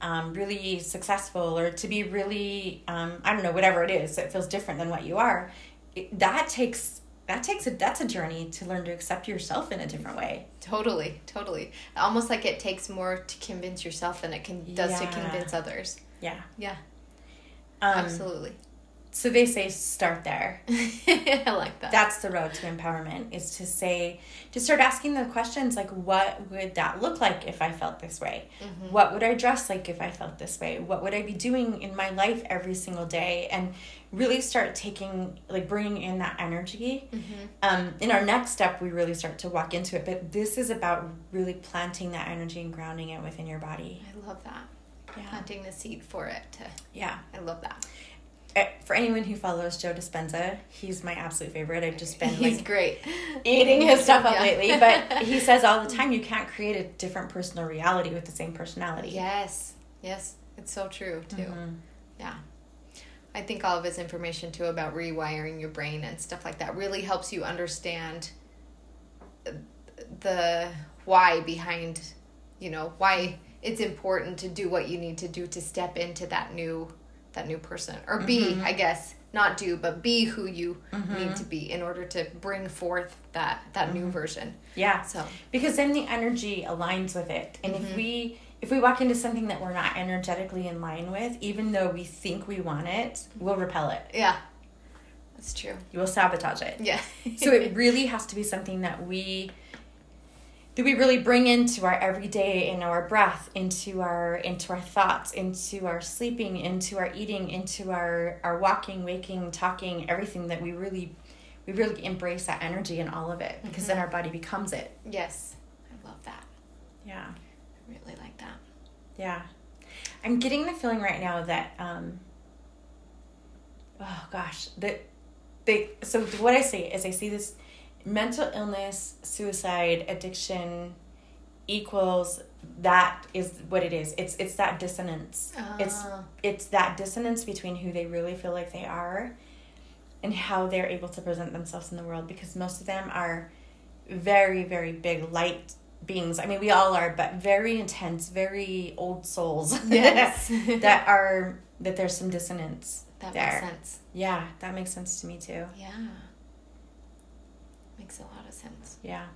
[0.03, 4.31] um, really successful or to be really um, I don't know whatever it is that
[4.31, 5.51] feels different than what you are.
[5.97, 9.79] It, that takes that takes a that's a journey to learn to accept yourself in
[9.81, 10.47] a different way.
[10.61, 11.73] Totally, totally.
[11.97, 16.01] Almost like it takes more to convince yourself than it can does to convince others.
[16.21, 16.41] Yeah.
[16.59, 16.77] Yeah,
[17.81, 18.53] Um, absolutely.
[19.11, 20.61] So they say start there.
[20.69, 21.91] I like that.
[21.91, 24.21] that's the road to empowerment is to say
[24.53, 28.21] to start asking the questions like what would that look like if i felt this
[28.21, 28.91] way Mhm.
[28.93, 31.83] what would i dress like if i felt this way what would i be doing
[31.83, 33.75] in my life every single day and
[34.13, 37.45] really start taking like bringing in that energy Mm-hmm.
[37.63, 40.71] um, in our next step we really start to walk into it but this is
[40.71, 44.63] about really planting that energy and grounding it within your body I love that.
[45.17, 46.43] yeah Planting the seed for it.
[46.53, 47.87] To, yeah I love that.
[48.57, 52.57] Uh, for anyone who follows joe dispenza he's my absolute favorite i've just been He's
[52.57, 52.99] like great.
[53.45, 54.41] eating his stuff up Yeah.
[54.43, 58.25] lately, but he says all the time you can't create a different personal reality with
[58.25, 59.11] the same personality.
[59.11, 61.37] Yes, yes, it's so true too.
[61.43, 61.75] Mhm.
[62.19, 62.35] Yeah.
[63.35, 66.77] I think all of his information too about rewiring your brain and stuff like that
[66.77, 68.31] really helps you understand
[70.21, 70.69] the
[71.05, 72.01] why behind,
[72.59, 76.27] you know, why it's important to do what you need to do to step into
[76.29, 76.89] that new
[77.35, 78.65] that new person or be, Mhm.
[78.65, 81.11] I guess, not do but be who you Mhm.
[81.19, 84.55] need to be in order to bring forth that that new version.
[84.75, 89.01] Yeah, So, because then the energy aligns with it, and if we if we walk
[89.01, 92.89] into something that we're not energetically in line with, even though we think we want
[92.89, 94.03] it, we'll repel it.
[94.13, 94.37] yeah.
[95.37, 95.77] That's true.
[95.93, 96.81] You will sabotage it.
[96.81, 97.01] Yeah.
[97.37, 99.53] so it really has to be something that we
[100.75, 105.33] that we really bring into our everyday in our breath into our into our thoughts
[105.33, 110.71] into our sleeping into our eating into our our walking waking talking everything that we
[110.71, 111.17] really
[111.67, 114.05] we really embrace that energy in all of it because then mm-hmm.
[114.05, 115.57] our body becomes it Yes.
[115.91, 116.45] I love that.
[117.05, 117.27] yeah
[117.89, 118.57] really like that.
[119.17, 119.43] yeah
[120.25, 122.19] i'm getting the feeling right now that um
[124.01, 125.01] oh gosh that
[125.65, 127.55] they so what i see is i see this
[128.05, 130.95] mental illness suicide addiction
[131.67, 132.41] equals
[132.81, 136.25] that is what it is it's it's that dissonance it's Ah.
[136.43, 139.35] it's that dissonance between who they really feel like they are
[140.23, 143.51] and how they're able to present themselves in the world because most of them are
[144.09, 145.75] very very big light
[146.07, 150.49] beings i mean we all are but very intense very old souls Yes.
[150.81, 153.99] that are that there's some dissonance That there makes sense.
[154.15, 155.91] yeah that makes sense to me too Yeah.
[157.99, 158.97] Makes a lot of sense.
[159.03, 159.27] yeah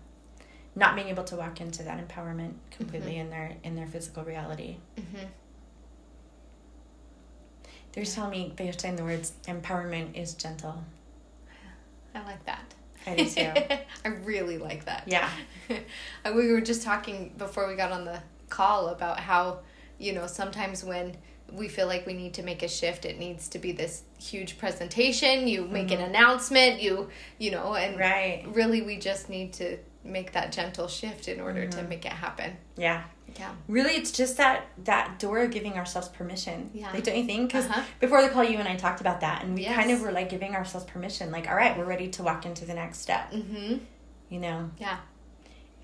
[0.75, 4.77] not being able to walk into that empowerment completely in their in their physical reality
[4.96, 5.27] Mm-hmm.
[7.92, 10.83] they're telling me they're saying the words empowerment is gentle
[12.14, 12.71] I like that.
[13.07, 13.53] I do too.
[14.05, 15.05] I really like that.
[15.07, 15.29] yeah
[16.25, 19.61] uh, we were just talking before we got on the call about how,
[19.99, 21.17] you know, sometimes when
[21.51, 24.59] we feel like we need to make a shift, it needs to be this huge
[24.59, 25.47] presentation.
[25.47, 26.07] You make an mm-hmm.
[26.07, 31.29] announcement, you, you know, and right really we just need to make that gentle shift
[31.29, 31.88] in order to mm-hmm.
[31.88, 32.57] make it happen.
[32.77, 33.05] yeah
[33.38, 33.51] Yeah.
[33.68, 36.90] really it's just that that door of giving ourselves permission Yeah.
[36.92, 37.83] like don't you think because Uh-huh.
[38.01, 39.75] before the call you and i talked about that and we Yes.
[39.77, 42.64] kind of were like giving ourselves permission like all right we're ready to walk into
[42.64, 43.77] the next step Mm-hmm.
[44.29, 44.99] you know Yeah.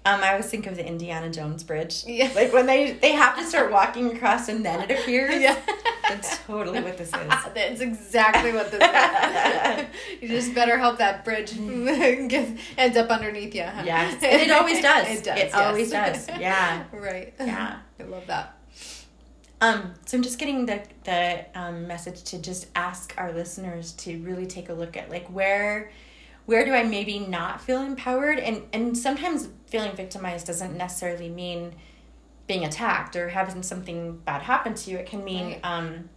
[0.09, 2.31] Um i always think of the indiana jones bridge Yeah.
[2.41, 5.57] like when they they have to start walking across and then it appears Yeah.
[6.09, 7.15] that's totally what this is
[7.55, 9.87] That's exactly what this is.
[10.23, 11.53] you just better hope that bridge
[12.29, 13.65] gets, ends up underneath you.
[13.65, 13.83] Huh?
[13.85, 15.39] yes and it always does It does.
[15.39, 15.55] it yes.
[15.55, 17.35] always does yeah Right.
[17.39, 17.79] Yeah.
[18.01, 18.55] I love that.
[19.61, 24.17] Um, so I'm just getting the the um, message to just ask our listeners to
[24.23, 25.91] really take a look at like where
[26.47, 31.75] where do I maybe not feel empowered and and sometimes feeling victimized doesn't necessarily mean
[32.47, 34.97] being attacked or having something bad happen to you.
[34.99, 35.61] It can mean Right.
[35.65, 36.09] um,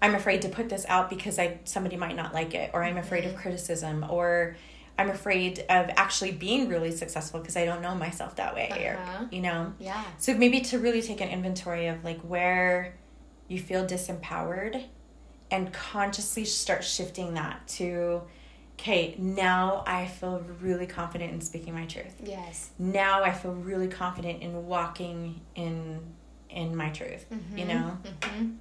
[0.00, 2.98] I'm afraid to put this out because I somebody might not like it or I'm
[2.98, 3.40] afraid of Mm-hmm.
[3.40, 4.56] criticism or
[4.96, 9.24] I'm afraid of actually being really successful because I don't know myself that way Uh-huh.
[9.24, 9.72] or you know.
[9.80, 10.04] Yeah.
[10.18, 12.94] So maybe to really take an inventory of like where
[13.48, 14.84] you feel disempowered
[15.50, 18.22] and consciously start shifting that to
[18.78, 22.14] okay, now I feel really confident in speaking my truth.
[22.24, 22.70] Yes.
[22.78, 26.00] Now I feel really confident in walking in
[26.48, 27.98] in my truth, you know?
[28.22, 28.52] Mm-hmm.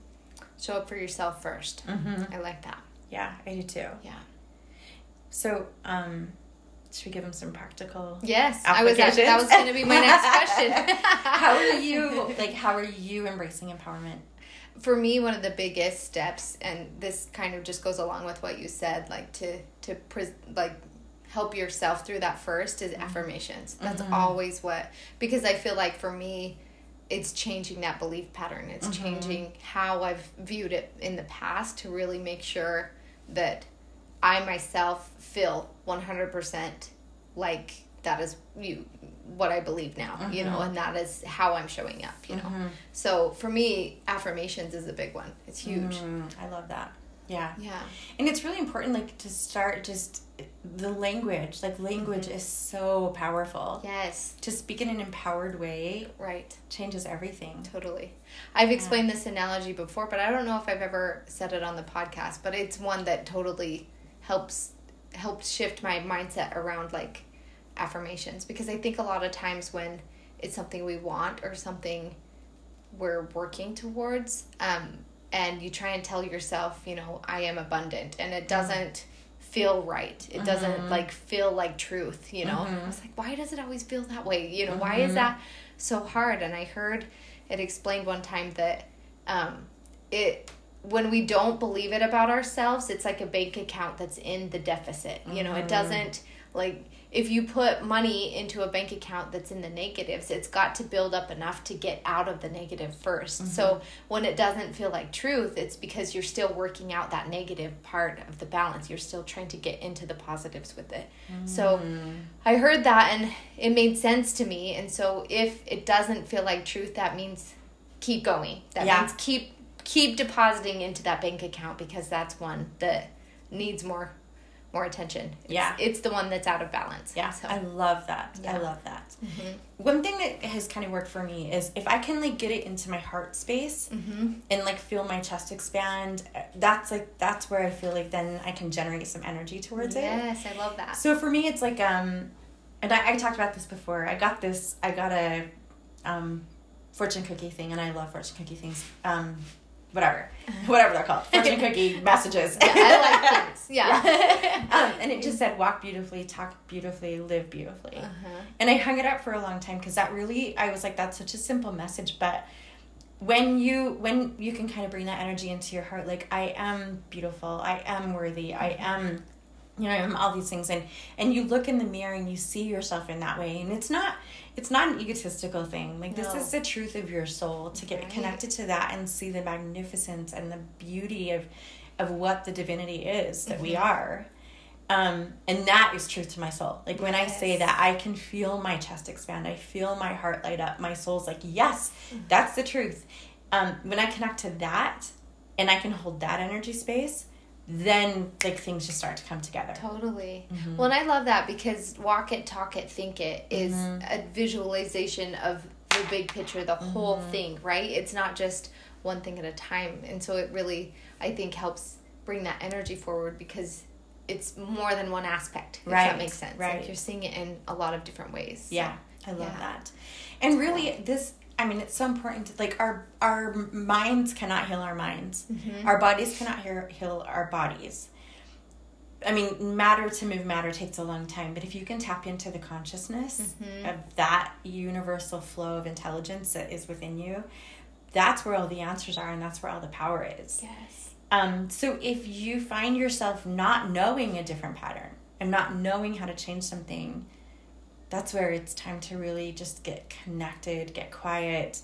[0.60, 2.34] Show up for yourself 1st Mhm.
[2.34, 2.82] I like that.
[3.10, 3.88] Yeah, I do too.
[4.04, 4.20] Yeah.
[5.30, 6.30] So, um
[6.92, 8.64] should we give them some practical Yes.
[8.66, 8.98] I was.
[8.98, 10.72] That was going to be my next question.
[11.04, 14.20] How are you like how are you embracing empowerment?
[14.80, 18.42] for me one of the biggest steps and this kind of just goes along with
[18.44, 20.74] what you said like to to pres- like
[21.30, 23.02] help yourself through that first is mm-hmm.
[23.02, 23.76] affirmations.
[23.76, 24.14] That's mm-hmm.
[24.14, 26.58] always what because i feel like for me
[27.10, 28.70] it's changing that belief pattern.
[28.70, 29.04] It's mm-hmm.
[29.04, 32.92] changing how i've viewed it in the past to really make sure
[33.30, 33.66] that
[34.22, 36.72] i myself feel 100%
[37.36, 37.72] like
[38.04, 38.86] that is you
[39.36, 42.52] what i believe now you know and that is how i'm showing up you know.
[42.94, 45.32] So for me affirmations is a big one.
[45.48, 45.98] It's huge.
[46.40, 46.94] I love that.
[47.28, 47.54] Yeah.
[47.60, 47.82] yeah
[48.20, 50.22] And it's really important, like, to start just
[50.78, 51.62] the language.
[51.64, 53.82] Like, language is so powerful.
[53.84, 57.64] yes To speak in an empowered way right changes everything.
[57.64, 58.14] totally
[58.56, 61.76] i've explained this analogy before but i don't know if i've ever said it on
[61.76, 63.88] the podcast but it's one that totally
[64.22, 64.72] helps
[65.14, 67.24] helped shift my mindset around like
[67.78, 70.00] affirmations because i think a lot of times when
[70.40, 72.14] it's something we want or something
[72.98, 74.98] we're working towards um,
[75.32, 79.06] and you try and tell yourself you know i am abundant and it doesn't
[79.48, 80.28] feel right.
[80.32, 80.90] It doesn't mm-hmm.
[80.90, 82.60] like feel like truth you know?
[82.62, 82.88] I mm-hmm.
[82.88, 84.54] was like why does it always feel that way?
[84.54, 85.16] You know why is mm-hmm.
[85.16, 85.42] that
[85.78, 86.42] so hard?
[86.42, 87.06] And i heard
[87.50, 88.88] it explained one time that
[89.26, 89.66] um,
[90.12, 90.52] it
[90.84, 94.60] when we don't believe it about ourselves it's like a bank account that's in the
[94.60, 95.56] deficit you know?
[95.56, 96.22] It doesn't
[96.54, 100.76] like if you put money into a bank account that's in the negatives it's got
[100.76, 103.86] to build up enough to get out of the negative 1st so mm-hmm.
[104.08, 108.20] when it doesn't feel like truth it's because you're still working out that negative part
[108.28, 108.90] of the balance.
[108.90, 111.10] You're still trying to get into the positives with it.
[111.46, 112.16] So mm.
[112.46, 114.76] i heard that and it made sense to me.
[114.76, 117.54] And so if it doesn't feel like truth that means
[118.00, 118.62] keep going.
[118.74, 119.02] That Yeah.
[119.02, 123.10] means keep keep depositing into that bank account because that's one that
[123.50, 124.12] needs more
[124.78, 125.26] more attention.
[125.46, 125.76] It's, Yeah.
[125.80, 127.14] It's the one that's out of balance.
[127.16, 128.40] Yeah, So, I love that.
[128.48, 129.16] I love that.
[129.78, 132.52] One thing that has kind of worked for me is if I can like get
[132.52, 134.42] it into my heart space Mhm.
[134.52, 138.40] and like feel my chest expand, uh, that's like that's where I feel like then
[138.46, 140.02] I can generate some energy towards it.
[140.04, 140.96] yes, I love that.
[140.96, 142.32] So for me, it's like um,
[142.84, 144.08] and I, I talked about this before.
[144.08, 144.76] I got this.
[144.84, 145.46] I got a
[146.06, 146.44] um,
[146.92, 148.80] fortune cookie thing, and I love fortune cookie things.
[149.04, 149.38] Um,
[149.92, 150.30] whatever,
[150.66, 152.58] whatever they're called, fortune cookie messages.
[152.62, 153.68] yeah, I like things.
[153.70, 154.68] Yeah.
[154.72, 157.98] um, and it just said walk beautifully, talk beautifully, live beautifully.
[157.98, 158.42] Uh-huh.
[158.60, 160.96] And I hung it up for a long time because that really, I was like,
[160.96, 162.18] that's such a simple message.
[162.18, 162.46] But
[163.20, 166.54] when you when you can kind of bring that energy into your heart, like I
[166.56, 169.24] am beautiful, I am worthy, I am,
[169.78, 170.84] you know, I'm all these things, and
[171.18, 173.90] and you look in the mirror and you see yourself in that way, and it's
[173.90, 174.16] not
[174.58, 176.00] it's not an egotistical thing.
[176.00, 178.10] Like this is the truth of your soul to get Right.
[178.12, 181.46] connected to that and see the magnificence and the beauty of
[182.00, 183.82] of what the divinity is that we Mhm.
[183.82, 184.28] are
[184.90, 186.80] um, and that is truth to my soul.
[186.88, 189.46] Like when I say that, I can feel my chest expand.
[189.46, 190.80] I feel my heart light up.
[190.80, 191.92] My soul's like, yes,
[192.30, 193.06] that's the truth.
[193.52, 195.06] Um, when I connect to that,
[195.58, 197.26] and I can hold that energy space,
[197.68, 199.74] then like things just start to come together.
[199.76, 200.48] Totally.
[200.54, 200.78] Mhm.
[200.78, 204.20] Well, and I love that because walk it, talk it, think it is Mhm.
[204.20, 207.30] a visualization of the big picture, the whole Mhm.
[207.32, 207.90] thing, right?
[207.90, 208.70] It's not just
[209.04, 210.02] one thing at a time.
[210.06, 213.84] And so it really, I think, helps bring that energy forward because
[214.28, 215.82] it's more than one aspect.
[215.86, 216.58] If Right, that makes sense.
[216.58, 216.78] right.
[216.80, 218.68] Like you're seeing it in a lot of different ways.
[218.70, 219.60] Yeah, I love Yeah.
[219.60, 219.92] that.
[220.42, 221.34] And really, this.
[221.60, 222.48] I mean, it's so important.
[222.48, 225.46] To, like our our minds cannot heal our minds.
[225.52, 225.86] Mhm.
[225.86, 228.10] Our bodies cannot heal, heal our bodies.
[229.26, 232.28] I mean, matter to move matter takes a long time, but if you can tap
[232.28, 233.90] into the consciousness Mhm.
[233.92, 237.44] of that universal flow of intelligence that is within you,
[238.14, 240.62] that's where all the answers are and that's where all the power is.
[240.62, 241.10] Yes.
[241.32, 246.28] Um, so if you find yourself not knowing a different pattern and not knowing how
[246.28, 247.26] to change something,
[248.10, 251.82] that's where it's time to really just get connected, get quiet,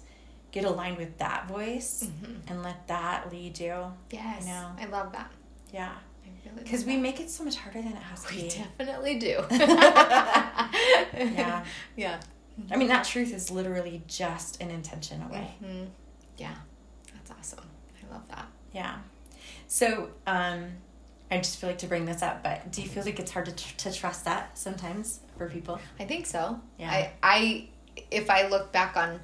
[0.51, 2.39] get aligned with that voice, Mhm.
[2.47, 3.91] and let that lead you.
[4.11, 4.45] Yes.
[4.45, 4.71] know.
[4.79, 5.31] I love that.
[5.71, 5.91] Yeah,
[6.25, 8.49] I really because we make it so much harder than it has to We be.
[8.49, 9.43] definitely do.
[11.15, 11.63] Yeah.
[11.95, 12.19] Yeah.
[12.71, 15.55] I mean, that truth is literally just an intention away.
[15.63, 15.87] Mhm.
[16.37, 16.55] Yeah.
[17.13, 17.67] That's awesome.
[18.01, 18.45] I love that.
[18.71, 18.97] Yeah.
[19.67, 20.73] So, um,
[21.31, 23.45] I just feel like to bring this up, but do you feel like it's hard
[23.47, 25.79] to, tr- to trust that sometimes for people?
[25.99, 26.59] I think so.
[26.77, 26.89] Yeah.
[26.91, 27.67] I, I,
[28.11, 29.19] if I look back on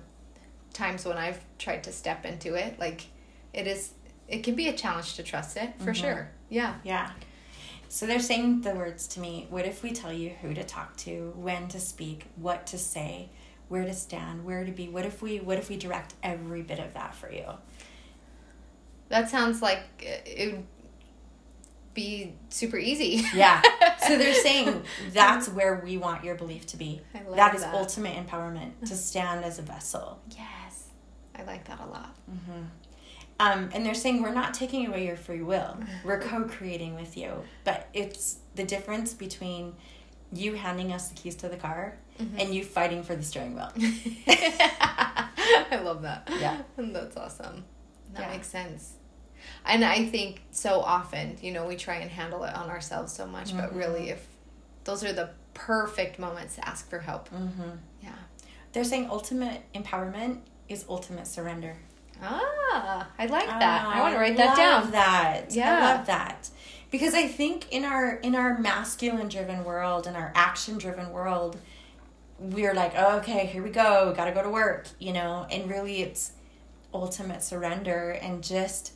[0.73, 3.05] times when I've tried to step into it, like
[3.53, 3.91] it is,
[4.27, 5.95] it can be a challenge to trust it for Mhm.
[5.95, 6.31] sure.
[6.49, 6.75] Yeah.
[6.83, 7.11] Yeah.
[7.91, 9.47] So they're saying the words to me.
[9.49, 13.29] What if we tell you who to talk to, when to speak, what to say,
[13.67, 14.87] where to stand, where to be?
[14.87, 17.45] What if we what if we direct every bit of that for you?
[19.09, 20.65] That sounds like it would
[21.95, 23.23] be super easy.
[23.33, 23.61] Yeah.
[24.09, 27.01] so they're saying that's where we want your belief to be.
[27.15, 27.73] I love that is that.
[27.73, 30.19] ultimate empowerment to stand as a vessel.
[30.37, 30.87] Yes.
[31.35, 32.15] I like that a lot.
[32.29, 32.61] Mm-hmm.
[33.41, 35.77] Um, and they're saying we're not taking away your free will.
[36.03, 37.31] We're co-creating with you,
[37.63, 39.75] but it's the difference between
[40.33, 42.41] you handing us the keys to the car Mhm.
[42.41, 43.71] and you fighting for the steering wheel.
[44.27, 46.29] I love that.
[46.39, 46.61] Yeah.
[46.77, 47.63] That's awesome.
[48.13, 48.31] That Yeah.
[48.31, 48.93] makes sense.
[49.65, 53.25] And I think so often, you know, we try and handle it on ourselves so
[53.25, 53.77] much, but Mhm.
[53.77, 54.25] really, if
[54.83, 57.29] those are the perfect moments to ask for help.
[57.29, 57.69] Mm-hmm.
[58.01, 58.09] Yeah.
[58.71, 61.75] They're saying ultimate empowerment is ultimate surrender.
[62.21, 63.85] Ah, I like that.
[63.87, 64.91] I want to write that love down.
[64.91, 65.79] That I Yeah.
[65.79, 66.49] love that
[66.91, 71.57] because I think in our in our masculine driven world in our action driven world,
[72.39, 75.69] we're like, oh, okay, here we go, got to go to work, you know, and
[75.69, 76.31] really it's
[76.93, 78.93] ultimate surrender and just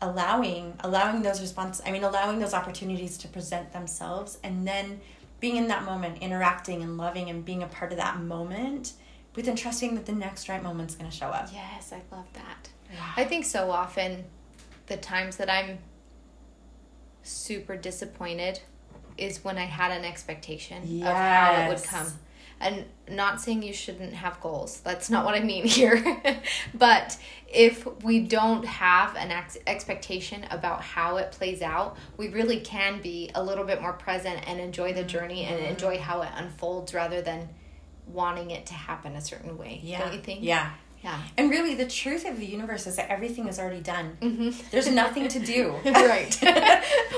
[0.00, 5.00] allowing allowing those responses I mean allowing those opportunities to present themselves and then
[5.40, 8.92] being in that moment interacting and loving and being a part of that moment
[9.32, 12.26] but then trusting that the next right moment's going to show up Yes, I love
[12.34, 12.68] that.
[12.92, 13.12] Yeah.
[13.16, 14.24] I think so often
[14.86, 15.78] the times that I'm
[17.22, 18.60] super disappointed
[19.16, 22.06] is when I had an expectation of how it would come.
[22.60, 24.80] And not saying you shouldn't have goals.
[24.80, 26.02] That's not what I mean here.
[26.74, 27.16] but
[27.48, 33.00] if we don't have an ex- expectation about how it plays out, we really can
[33.00, 35.70] be a little bit more present and enjoy the journey and Mm-hmm.
[35.72, 37.48] enjoy how it unfolds rather than
[38.06, 39.80] wanting it to happen a certain way.
[39.82, 40.40] yeah Don't you think?
[40.42, 40.70] yeah
[41.02, 41.18] Yeah.
[41.36, 44.16] And really, the truth of the universe is that everything is already done.
[44.20, 44.50] Mm-hmm.
[44.72, 45.74] There's nothing to do.
[45.84, 46.36] right.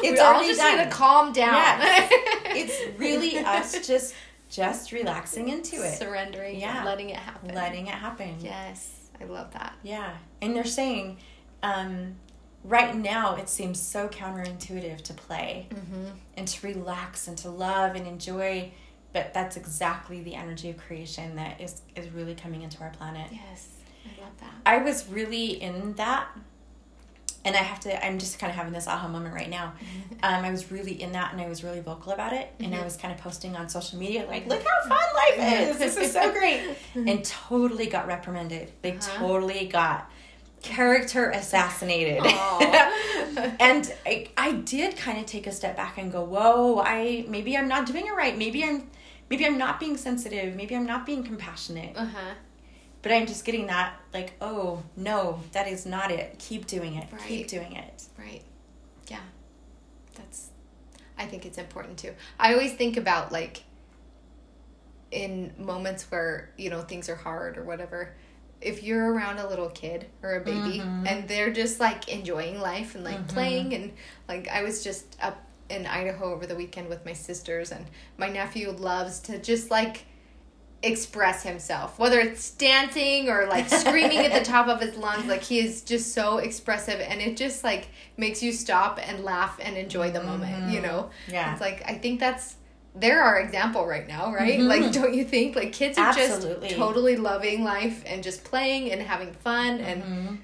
[0.02, 0.78] It's we all just done.
[0.78, 1.54] need to calm down.
[1.54, 2.12] Yes.
[2.52, 4.14] It's really us just
[4.50, 6.84] just relaxing into it, surrendering, Yeah.
[6.84, 7.54] letting it happen.
[7.54, 8.36] letting it happen.
[8.40, 9.74] Yes, I love that.
[9.82, 11.18] Yeah, and they're saying,
[11.62, 12.16] um,
[12.64, 16.04] right now it seems so counterintuitive to play Mm-hmm.
[16.36, 18.70] and to relax and to love and enjoy
[19.12, 23.26] but that's exactly the energy of creation that is is really coming into our planet
[23.32, 23.68] Yes,
[24.04, 24.52] I love that.
[24.66, 26.28] i was really in that
[27.44, 29.72] and i have to i'm just kind of having this aha moment right now.
[30.22, 32.78] Um, i was really in that and i was really vocal about it and i
[32.78, 32.84] Mhm.
[32.84, 35.78] was kind of posting on social media like look how fun life is.
[35.78, 36.60] This is so great.
[36.94, 38.70] And totally got reprimanded.
[38.82, 39.18] They Uh-huh.
[39.18, 40.10] totally got
[40.62, 42.22] character assassinated.
[43.60, 47.56] And I, I did kind of take a step back and go whoa i maybe
[47.56, 48.36] i'm not doing it right.
[48.36, 48.88] Maybe i'm
[49.30, 50.54] maybe i'm not being sensitive.
[50.56, 51.92] Maybe i'm not being compassionate.
[51.96, 52.34] Uh huh.
[53.02, 57.06] But i'm just getting that like oh no that is not it keep doing it
[57.12, 57.20] Right.
[57.22, 58.42] keep doing it Right.
[59.08, 59.20] Yeah.
[60.14, 60.50] That's
[61.18, 62.12] I think it's important too.
[62.38, 63.62] I always think about like
[65.10, 68.14] in moments where, you know, things are hard or whatever.
[68.60, 71.08] If you're around a little kid or a baby Mhm.
[71.10, 73.28] and they're just like enjoying life and like Mhm.
[73.28, 73.92] playing and
[74.28, 77.86] like I was just up in Idaho over the weekend with my sisters and
[78.18, 80.04] my nephew loves to just like
[80.82, 85.42] express himself whether it's dancing or like screaming at the top of his lungs like
[85.42, 89.76] he is just so expressive and it just like makes you stop and laugh and
[89.76, 92.56] enjoy the moment you know yeah it's like i think that's
[92.94, 94.68] they're our example right now right Mhm.
[94.68, 96.68] like don't you think like kids are Absolutely.
[96.68, 100.38] just totally loving life and just playing and having fun and Mhm.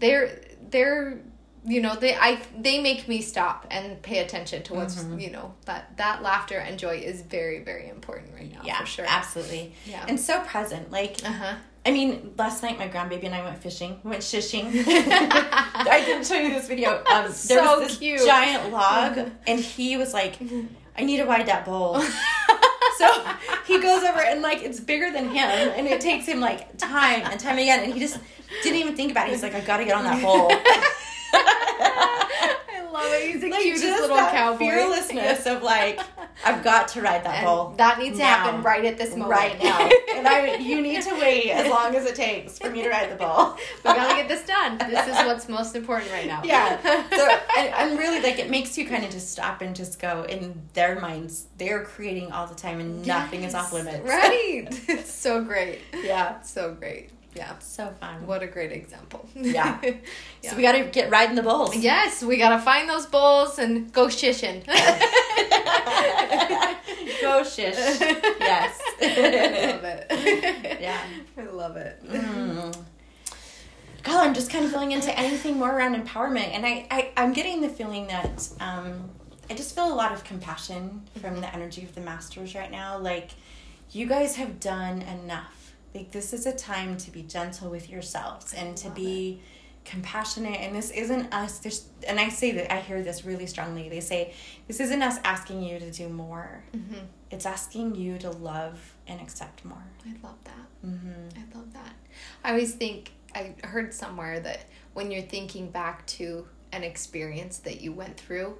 [0.00, 1.20] they're they're
[1.66, 5.20] you know they i they make me stop and pay attention to what's Mhm.
[5.20, 8.86] you know that that laughter and joy is very very important right now yeah for
[8.86, 11.54] sure absolutely yeah and so present like uh-huh
[11.84, 14.00] I mean, last night my grandbaby and I went fishing.
[14.02, 14.64] We went shishing.
[14.88, 16.96] I didn't show you this video.
[17.06, 18.24] Um, there So was this cute.
[18.26, 20.34] giant log, and he was like,
[20.98, 22.00] "I need to ride that bull."
[22.98, 23.06] so
[23.68, 27.22] he goes over and like it's bigger than him, and it takes him like time
[27.24, 28.18] and time again, and he just
[28.64, 29.30] didn't even think about it.
[29.34, 30.50] He's like, "I got to get on that bull."
[31.38, 33.32] I love it.
[33.32, 34.58] He's the like cutest little that cowboy.
[34.58, 36.00] fearlessness of like,
[36.44, 39.30] "I've got to ride that bull." That needs to happen right at this moment.
[39.30, 39.78] Right now,
[40.14, 43.10] and I, you need to wait as long as it takes for me to ride
[43.10, 43.56] the bull.
[43.84, 44.78] we gotta get this done.
[44.78, 46.42] This is what's most important right now.
[46.44, 46.80] Yeah.
[46.82, 46.90] So
[47.56, 50.60] I, I'm really like it makes you kind of just stop and just go in
[50.74, 51.46] their minds.
[51.58, 54.08] They're creating all the time, and nothing is off limits.
[54.08, 54.66] Right.
[54.88, 55.80] It's so great.
[56.02, 56.40] Yeah.
[56.42, 57.10] So great.
[57.36, 57.58] Yeah.
[57.58, 58.26] So fun.
[58.26, 59.28] What a great example.
[59.34, 59.78] Yeah.
[59.82, 59.94] Yeah.
[60.42, 61.74] So we got to get riding the bulls.
[61.74, 64.64] Yes, we gotta find those bulls and go shishing.
[67.20, 67.74] Go shish.
[67.76, 68.80] Yes.
[69.00, 70.80] I love it.
[70.80, 71.00] Yeah.
[71.36, 72.00] I love it.
[72.08, 72.76] Mm.
[74.04, 77.32] God, I'm just kind of feeling into anything more around empowerment, and I, I I'm
[77.32, 79.10] getting the feeling that um,
[79.50, 82.98] I just feel a lot of compassion from the energy of the masters right now.
[82.98, 83.30] Like,
[83.90, 85.55] you guys have done enough.
[85.96, 89.40] Like, this is a time to be gentle with yourselves and to be
[89.86, 90.60] compassionate.
[90.60, 91.58] And this isn't us.
[91.60, 93.88] There's, and I say that I hear this really strongly.
[93.88, 94.34] They say
[94.68, 96.64] this isn't us asking you to do more.
[96.72, 96.98] hmm
[97.30, 99.84] It's asking you to love and accept more.
[100.04, 100.86] I love that.
[100.86, 101.38] Mm-hmm.
[101.38, 101.94] I love that.
[102.44, 107.80] I always think I heard somewhere that when you're thinking back to an experience that
[107.80, 108.58] you went through,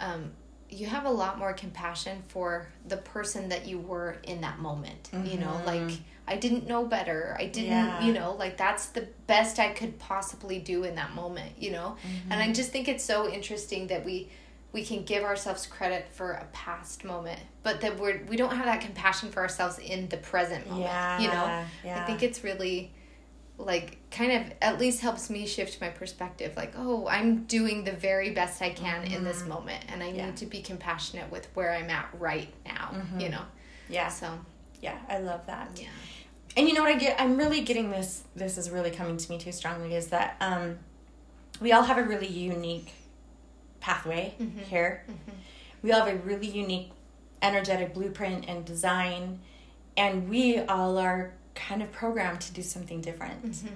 [0.00, 0.32] um,
[0.68, 5.08] you have a lot more compassion for the person that you were in that moment.
[5.24, 5.66] You know, Mhm.
[5.66, 7.36] like I didn't know better.
[7.38, 8.02] I didn't, Yeah.
[8.04, 11.96] you know, like that's the best I could possibly do in that moment, you know?
[12.30, 14.28] And I just think it's so interesting that we
[14.72, 18.66] we can give ourselves credit for a past moment, but that we're we don't have
[18.66, 20.86] that compassion for ourselves in the present moment.
[20.86, 21.20] Yeah.
[21.20, 21.64] You know?
[21.84, 22.02] Yeah.
[22.02, 22.90] I think it's really
[23.56, 27.92] like kind of at least helps me shift my perspective like oh i'm doing the
[27.92, 30.26] very best i can in this moment and i Yeah.
[30.26, 33.20] need to be compassionate with where i'm at right now Mhm.
[33.22, 33.42] you know
[33.88, 34.08] yeah.
[34.08, 34.40] so
[34.84, 35.68] Yeah, I love that.
[35.80, 35.88] yeah
[36.56, 37.18] And you know what I get?
[37.20, 38.22] I'm really getting this.
[38.36, 39.94] This is really coming to me too strongly.
[39.94, 40.78] Is that um,
[41.60, 42.92] we all have a really unique
[43.80, 44.58] pathway Mhm.
[44.72, 45.04] here.
[45.08, 45.32] Mhm.
[45.82, 46.90] We all have a really unique
[47.42, 49.40] energetic blueprint and design,
[49.96, 53.42] and we all are kind of programmed to do something different.
[53.50, 53.68] Mhm.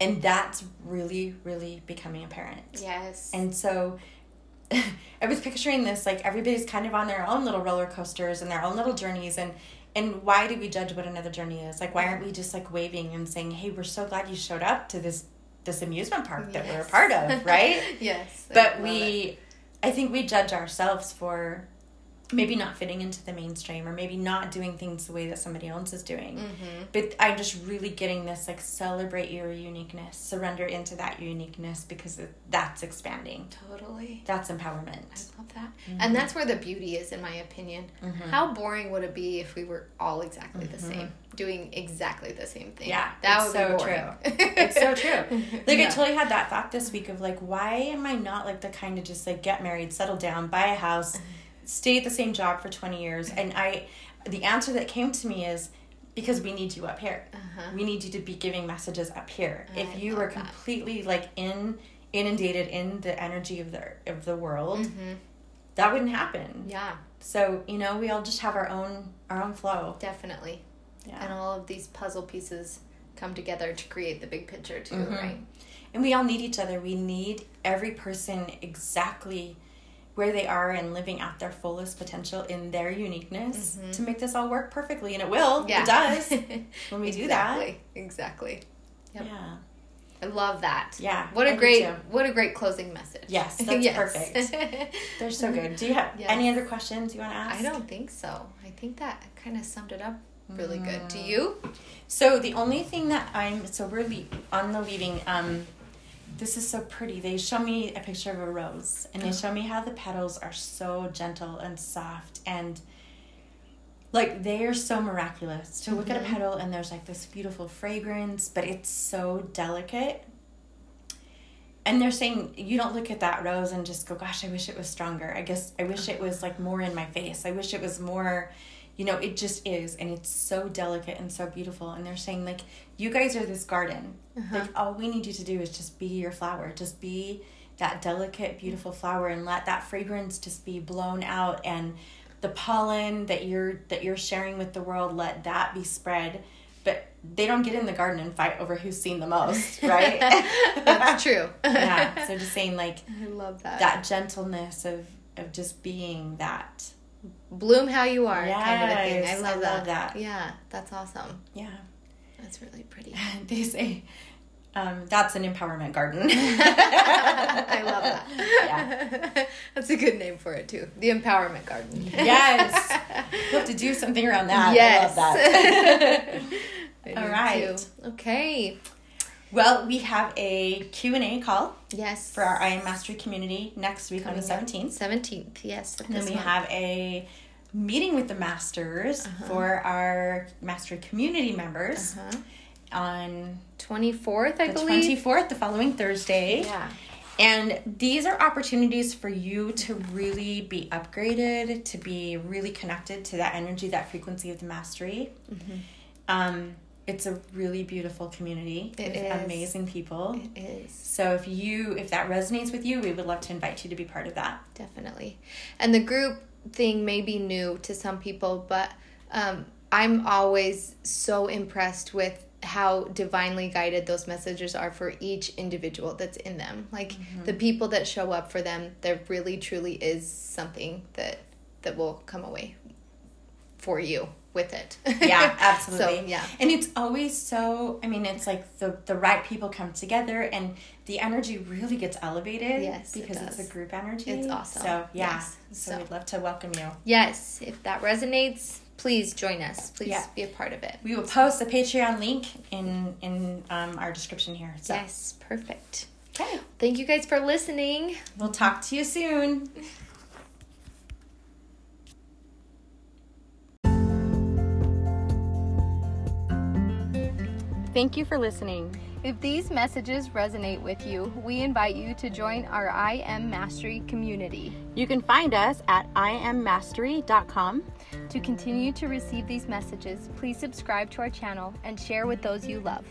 [0.00, 2.62] And that's really, really becoming apparent.
[2.80, 3.98] yes And so
[5.22, 8.50] I was picturing this like everybody's kind of on their own little roller coasters and
[8.50, 9.52] their own little journeys and
[9.98, 11.80] and why do we judge what another journey is?
[11.80, 14.62] Like why aren't we just like waving and saying, "Hey, we're so glad you showed
[14.62, 15.24] up to this
[15.64, 16.90] this amusement park that we're a Yes.
[16.96, 19.38] part of,right?" yes but we it.
[19.82, 21.66] I think we judge ourselves for
[22.32, 25.66] maybe not fitting into the mainstream or maybe not doing things the way that somebody
[25.68, 26.82] else is doing Mm-hmm.
[26.92, 32.18] but i'm just really getting this like celebrate your uniqueness surrender into that uniqueness because
[32.18, 34.22] it, that's expanding Totally.
[34.26, 35.72] that's empowerment I love that.
[35.88, 35.96] Mm-hmm.
[36.00, 37.86] And that's where the beauty is, in my opinion.
[38.30, 42.46] How boring would it be if we were all exactly the same, doing exactly the
[42.46, 42.88] same thing?
[42.90, 42.90] Mm-hmm.
[42.90, 44.04] Yeah, that would so be boring.
[44.24, 44.54] true.
[44.56, 45.38] It's so true.
[45.66, 45.88] Like I Yeah.
[45.90, 48.98] totally had that thought this week of like, why am I not like the kind
[48.98, 51.16] of just like get married, settle down, buy a house,
[51.68, 53.30] stay at the same job for twenty years?
[53.30, 53.86] And I,
[54.28, 55.70] the answer that came to me is
[56.14, 57.26] because we need you up here.
[57.32, 57.70] Uh-huh.
[57.74, 59.66] We need you to be giving messages up here.
[59.76, 60.34] I if you were that.
[60.34, 61.78] completely like in
[62.12, 65.16] inundated in the energy of the of the world, Mhm.
[65.76, 66.64] that wouldn't happen.
[66.66, 69.96] Yeah, So you know, we all just have our own our own flow.
[70.00, 70.62] definitely.
[71.06, 71.22] Yeah.
[71.22, 72.80] And all of these puzzle pieces
[73.16, 75.10] come together to create the big picture too, Mhm.
[75.22, 75.38] right?
[75.94, 76.80] And we all need each other.
[76.80, 79.56] We need every person exactly
[80.18, 84.34] where they are and living out their fullest potential in their uniqueness to make this
[84.34, 85.14] all work perfectly.
[85.14, 85.60] And it will.
[85.60, 85.68] Mm-hmm.
[85.68, 86.30] Yeah, It does
[86.90, 87.56] when we do that.
[87.60, 87.80] exactly.
[87.94, 88.60] Exactly.
[89.14, 89.24] Yep.
[89.26, 89.56] Yeah.
[90.20, 90.94] I love that.
[90.98, 93.26] Yeah, What I a do great what a great closing message.
[93.28, 94.52] Yes, that's perfect.
[95.20, 95.76] They're so good.
[95.76, 96.28] Do you have Yes.
[96.30, 97.60] any other questions you want to ask?
[97.60, 98.44] I don't think so.
[98.66, 101.02] I think that kind of summed it up really good.
[101.02, 101.12] Mm.
[101.12, 101.62] Do you?
[102.08, 105.20] So the only thing that I'm so we're le- on the leaving.
[105.28, 105.64] Um,
[106.38, 107.20] this is so pretty.
[107.20, 109.32] They show me a picture of a rose, and they oh.
[109.32, 112.80] show me how the petals are so gentle and soft, and
[114.12, 115.80] like they are so miraculous.
[115.82, 116.32] To look at a mm-hmm.
[116.32, 120.24] petal and there's like this beautiful fragrance, but it's so delicate.
[121.84, 124.68] And they're saying you don't look at that rose and just go, "Gosh, I wish
[124.68, 127.44] it was stronger." I guess I wish it was like more in my face.
[127.44, 128.50] I wish it was more
[128.98, 132.44] you know it just is and it's so delicate and so beautiful and they're saying
[132.44, 132.60] like
[132.98, 134.14] you guys are this garden.
[134.36, 134.58] Uh-huh.
[134.58, 136.72] Like all we need you to do is just be your flower.
[136.76, 137.42] Just be
[137.78, 141.94] that delicate beautiful flower and let that fragrance just be blown out and
[142.40, 146.42] the pollen that you're that you're sharing with the world let that be spread.
[146.82, 150.18] But they don't get in the garden and fight over who's seen the most right?
[150.84, 151.48] That's true.
[151.64, 153.78] yeah so just saying like I love that.
[153.78, 156.90] that gentleness of of just being that
[157.50, 159.26] Bloom how you are kind of a thing.
[159.26, 159.76] I love, I that.
[159.76, 160.16] love that.
[160.16, 161.40] Yeah, that's awesome.
[161.54, 161.70] yeah
[162.40, 163.14] That's really pretty.
[163.46, 164.02] they say
[164.74, 166.28] um, that's an empowerment garden.
[166.30, 168.26] I love that.
[168.68, 169.44] Yeah.
[169.74, 170.88] That's a good name for it too.
[171.00, 172.02] The Empowerment Garden.
[172.04, 172.98] yes.
[173.50, 174.74] We'll have to do something around that.
[174.74, 175.16] Yes.
[175.16, 176.42] I love that.
[177.06, 177.78] I All right.
[177.78, 178.08] too.
[178.10, 178.78] Okay.
[179.52, 182.30] Well, we have a Q&A call Yes.
[182.30, 184.92] for our I Am Mastery community next week on the 17th.
[184.92, 185.64] Seventeenth.
[185.64, 185.98] Yes.
[186.00, 186.44] And then we month.
[186.46, 187.28] have a
[187.72, 189.44] meeting with the masters Uh-huh.
[189.46, 192.38] for our mastery community members Uh-huh.
[193.00, 195.04] on twenty fourth, I the believe.
[195.18, 196.62] 24th, the following Thursday.
[196.62, 196.88] Yeah.
[197.40, 203.36] And these are opportunities for you to really be upgraded, to be really connected to
[203.36, 205.30] that energy, that frequency of the mastery.
[205.54, 205.76] Mm-hmm.
[206.26, 206.74] Um,
[207.08, 209.44] it's a really beautiful community It with is.
[209.44, 210.40] amazing people.
[210.54, 210.92] It is.
[210.92, 213.96] So if you if that resonates with you, we would love to invite you to
[213.96, 214.62] be part of that.
[214.74, 215.38] definitely.
[215.78, 216.42] And the group
[216.72, 218.92] thing may be new to some people, but
[219.32, 226.14] um, I'm always so impressed with how divinely guided those messages are for each individual
[226.14, 226.88] that's in them.
[226.92, 227.12] Like
[227.44, 231.38] the people that show up for them, there really truly is something that
[231.82, 232.74] that will come away
[233.78, 234.96] for you with it.
[235.20, 236.16] Yeah, absolutely.
[236.16, 236.44] so, yeah.
[236.58, 240.76] And it's always so I mean, it's like the the right people come together and
[241.06, 244.30] the energy really gets elevated Yes, it because it's a group energy.
[244.30, 244.82] It's awesome.
[244.82, 245.34] So yeah.
[245.34, 245.56] Yes.
[245.72, 246.88] So, So- we'd love to welcome you.
[247.04, 249.90] Yes, if that resonates, please join us.
[249.90, 250.26] Please Yeah.
[250.34, 250.96] be a part of it.
[251.04, 254.74] We will post the Patreon link in in um, our description here.
[254.80, 256.06] So Yes, perfect.
[256.34, 256.58] okay.
[256.78, 258.16] Thank you guys for listening.
[258.38, 259.70] We'll talk to you soon.
[267.94, 268.94] Thank you for listening.
[269.24, 274.02] If these messages resonate with you, we invite you to join our I Am Mastery
[274.06, 274.72] community.
[274.94, 277.82] You can find us at iammastery.com.
[278.28, 282.66] To continue to receive these messages, please subscribe to our channel and share with those
[282.66, 283.04] you love.